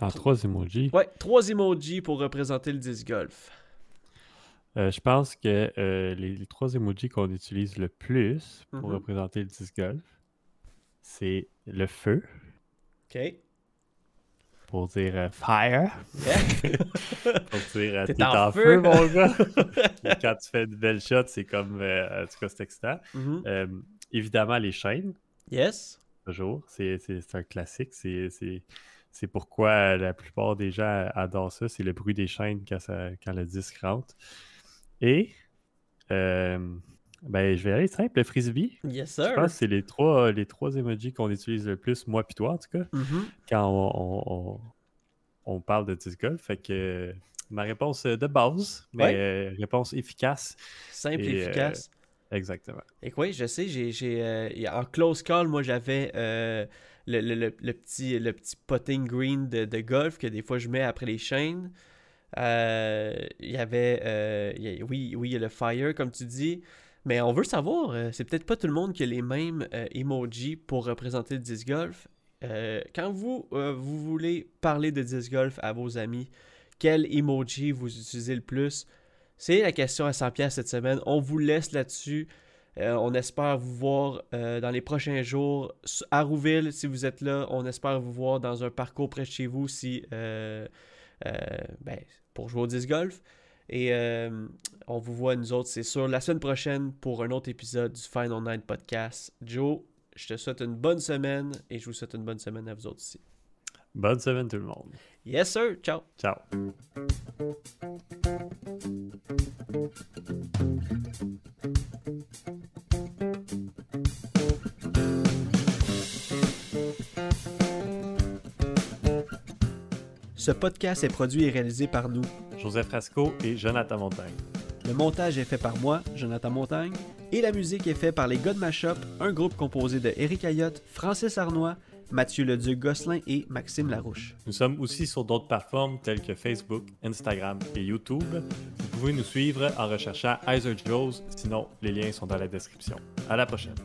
En 0.00 0.08
trois 0.08 0.42
emojis. 0.44 0.90
Ouais, 0.92 1.08
trois 1.18 1.48
emojis 1.48 2.00
pour 2.00 2.18
représenter 2.20 2.72
le 2.72 2.78
disc 2.78 3.06
golf. 3.06 3.50
Euh, 4.76 4.90
je 4.92 5.00
pense 5.00 5.34
que 5.34 5.72
euh, 5.76 6.14
les, 6.14 6.36
les 6.36 6.46
trois 6.46 6.72
emojis 6.74 7.08
qu'on 7.08 7.30
utilise 7.30 7.78
le 7.78 7.88
plus 7.88 8.62
pour 8.70 8.88
Mhm. 8.88 8.94
représenter 8.94 9.40
le 9.40 9.46
disc 9.46 9.74
golf, 9.76 10.02
c'est 11.02 11.48
le 11.66 11.86
feu, 11.86 12.22
OK. 13.10 13.18
pour 14.68 14.86
dire 14.88 15.16
euh, 15.16 15.30
fire, 15.30 15.90
Yeah. 16.24 16.36
pour 17.50 17.60
dire 17.74 18.04
T'es 18.06 18.22
en 18.22 18.48
en 18.48 18.52
feu. 18.52 18.62
feu, 18.62 18.80
mon 18.80 19.06
gars. 19.06 19.34
Quand 20.22 20.34
tu 20.36 20.50
fais 20.50 20.64
une 20.64 20.76
belle 20.76 21.00
shot, 21.00 21.24
c'est 21.26 21.44
comme, 21.44 21.76
en 21.82 22.26
tout 22.26 22.38
cas, 22.38 22.48
c'est 22.48 22.60
excitant. 22.60 23.00
Mhm. 23.14 23.82
Évidemment, 24.12 24.58
les 24.58 24.72
chaînes, 24.72 25.12
Yes. 25.50 25.98
Toujours, 26.32 26.62
c'est 26.68 26.98
un 27.34 27.42
classique. 27.42 27.94
C'est- 27.94 28.62
pourquoi 29.32 29.96
la 29.96 30.12
plupart 30.12 30.54
des 30.56 30.70
gens 30.70 31.08
adorent 31.14 31.50
ça. 31.52 31.68
C'est 31.68 31.82
le 31.82 31.92
bruit 31.92 32.14
des 32.14 32.26
chaînes 32.26 32.62
quand, 32.68 32.78
ça, 32.78 33.08
quand 33.24 33.32
le 33.32 33.44
disque 33.44 33.78
rentre. 33.78 34.14
Et, 35.00 35.30
euh, 36.10 36.58
ben, 37.22 37.56
je 37.56 37.64
vais 37.64 37.72
aller 37.72 37.86
simple, 37.88 38.12
le 38.18 38.24
frisbee. 38.24 38.78
Yes, 38.84 39.08
Je 39.16 39.22
sir. 39.22 39.34
pense 39.34 39.52
que 39.52 39.58
c'est 39.58 39.66
les 39.66 39.82
trois, 39.82 40.30
les 40.30 40.46
trois 40.46 40.76
emojis 40.76 41.12
qu'on 41.12 41.30
utilise 41.30 41.66
le 41.66 41.76
plus, 41.76 42.06
moi 42.06 42.24
puis 42.24 42.34
toi 42.34 42.52
en 42.52 42.58
tout 42.58 42.68
cas, 42.70 42.84
Mhm. 42.92 43.24
quand 43.48 43.66
on, 43.66 43.90
on- 43.94 44.22
on- 44.26 44.60
on 45.56 45.60
parle 45.60 45.86
de 45.86 45.94
disc 45.94 46.20
golf. 46.20 46.42
Fait 46.42 46.58
que 46.58 47.14
ma 47.50 47.62
réponse 47.62 48.04
de 48.04 48.26
base, 48.26 48.86
mais 48.92 49.04
Ouais. 49.04 49.14
euh, 49.16 49.54
réponse 49.58 49.94
efficace. 49.94 50.56
Simple 50.90 51.22
et 51.22 51.28
Et, 51.28 51.40
euh, 51.42 51.44
efficace. 51.46 51.90
Exactement. 52.30 52.82
Et 53.02 53.10
quoi, 53.10 53.30
je 53.30 53.46
sais, 53.46 53.68
j'ai, 53.68 54.22
euh, 54.22 54.50
en 54.70 54.84
close 54.84 55.22
call, 55.22 55.48
moi 55.48 55.62
j'avais 55.62 56.12
euh, 56.14 56.66
le, 57.06 57.20
le- 57.20 57.34
le- 57.58 57.72
petit, 57.72 58.18
le 58.18 58.32
petit 58.34 58.54
potting 58.66 59.06
green 59.06 59.48
de, 59.48 59.64
de 59.64 59.80
golf 59.80 60.18
que 60.18 60.26
des 60.26 60.42
fois 60.42 60.58
je 60.58 60.68
mets 60.68 60.82
après 60.82 61.06
les 61.06 61.16
chaînes. 61.18 61.72
Euh, 62.38 63.16
Il 63.40 63.50
y 63.50 63.56
avait, 63.56 64.84
oui, 64.88 65.14
oui, 65.16 65.30
il 65.30 65.32
y 65.32 65.36
a 65.36 65.38
le 65.38 65.48
fire, 65.48 65.94
comme 65.94 66.10
tu 66.10 66.26
dis. 66.26 66.62
Mais 67.06 67.20
on 67.22 67.32
veut 67.32 67.44
savoir, 67.44 67.94
c'est 68.12 68.24
peut-être 68.24 68.44
pas 68.44 68.56
tout 68.56 68.66
le 68.66 68.74
monde 68.74 68.92
qui 68.92 69.02
a 69.02 69.06
les 69.06 69.22
mêmes 69.22 69.66
emojis 69.92 70.56
pour 70.56 70.84
représenter 70.84 71.34
le 71.36 71.40
disc 71.40 71.66
golf. 71.66 72.08
Quand 72.94 73.10
vous, 73.12 73.48
vous 73.50 73.98
voulez 74.04 74.50
parler 74.60 74.92
de 74.92 75.02
disc 75.02 75.32
golf 75.32 75.58
à 75.62 75.72
vos 75.72 75.96
amis, 75.96 76.28
quel 76.78 77.06
emoji 77.12 77.72
vous 77.72 77.88
utilisez 77.98 78.34
le 78.34 78.42
plus? 78.42 78.86
C'est 79.38 79.62
la 79.62 79.72
question 79.72 80.04
à 80.04 80.12
100 80.12 80.32
pièces 80.32 80.54
cette 80.54 80.68
semaine. 80.68 81.00
On 81.06 81.20
vous 81.20 81.38
laisse 81.38 81.72
là-dessus. 81.72 82.28
Euh, 82.78 82.94
on 82.94 83.12
espère 83.14 83.58
vous 83.58 83.74
voir 83.74 84.22
euh, 84.34 84.60
dans 84.60 84.70
les 84.70 84.80
prochains 84.80 85.22
jours 85.22 85.74
à 86.10 86.22
Rouville 86.22 86.72
si 86.72 86.86
vous 86.86 87.06
êtes 87.06 87.20
là. 87.20 87.46
On 87.50 87.64
espère 87.66 88.00
vous 88.00 88.12
voir 88.12 88.40
dans 88.40 88.62
un 88.62 88.70
parcours 88.70 89.10
près 89.10 89.22
de 89.22 89.28
chez 89.28 89.46
vous 89.46 89.68
si 89.68 90.04
euh, 90.12 90.66
ben, 91.80 91.98
pour 92.34 92.48
jouer 92.48 92.62
au 92.62 92.66
disc 92.66 92.88
golf. 92.88 93.22
Et 93.70 93.92
on 94.86 94.98
vous 94.98 95.14
voit, 95.14 95.36
nous 95.36 95.52
autres, 95.52 95.68
c'est 95.68 95.82
sûr, 95.82 96.08
la 96.08 96.22
semaine 96.22 96.40
prochaine 96.40 96.92
pour 96.92 97.22
un 97.22 97.30
autre 97.30 97.50
épisode 97.50 97.92
du 97.92 98.00
Final 98.00 98.42
Night 98.42 98.64
Podcast. 98.64 99.34
Joe, 99.42 99.80
je 100.16 100.28
te 100.28 100.36
souhaite 100.38 100.62
une 100.62 100.74
bonne 100.74 101.00
semaine 101.00 101.52
et 101.68 101.78
je 101.78 101.84
vous 101.84 101.92
souhaite 101.92 102.14
une 102.14 102.24
bonne 102.24 102.38
semaine 102.38 102.66
à 102.66 102.72
vous 102.72 102.86
autres 102.86 103.00
ici. 103.00 103.20
Bonne 103.94 104.20
semaine 104.20 104.48
tout 104.48 104.56
le 104.56 104.62
monde. 104.62 104.90
Yes, 105.26 105.50
sir. 105.50 105.76
Ciao. 105.82 106.00
Ciao. 106.18 106.36
Ce 120.36 120.52
podcast 120.52 121.04
est 121.04 121.08
produit 121.08 121.44
et 121.44 121.50
réalisé 121.50 121.86
par 121.86 122.08
nous. 122.08 122.22
Joseph 122.56 122.88
Rasco 122.88 123.34
et 123.44 123.56
Jonathan 123.56 123.98
Montagne. 123.98 124.32
Le 124.86 124.94
montage 124.94 125.36
est 125.36 125.44
fait 125.44 125.58
par 125.58 125.76
moi, 125.78 126.02
Jonathan 126.14 126.50
Montagne, 126.50 126.94
et 127.32 127.42
la 127.42 127.52
musique 127.52 127.86
est 127.86 127.92
faite 127.92 128.14
par 128.14 128.26
les 128.26 128.38
God 128.38 128.56
Mashup, 128.56 128.96
un 129.20 129.32
groupe 129.32 129.54
composé 129.54 130.00
de 130.00 130.10
Eric 130.16 130.46
Ayotte, 130.46 130.82
Francis 130.86 131.36
Arnois, 131.36 131.76
Mathieu 132.10 132.44
Leduc 132.44 132.78
Gosselin 132.78 133.20
et 133.26 133.44
Maxime 133.50 133.90
Larouche. 133.90 134.34
Nous 134.46 134.52
sommes 134.52 134.80
aussi 134.80 135.06
sur 135.06 135.24
d'autres 135.24 135.46
plateformes 135.46 135.98
telles 136.02 136.22
que 136.22 136.34
Facebook, 136.34 136.84
Instagram 137.02 137.58
et 137.76 137.82
YouTube. 137.82 138.24
Pouvez 138.98 139.12
nous 139.12 139.22
suivre 139.22 139.70
en 139.78 139.86
recherchant 139.86 140.38
Heiser 140.44 140.74
Joes, 140.84 141.22
sinon 141.36 141.68
les 141.82 141.92
liens 141.92 142.10
sont 142.10 142.26
dans 142.26 142.36
la 142.36 142.48
description. 142.48 142.96
À 143.30 143.36
la 143.36 143.46
prochaine. 143.46 143.76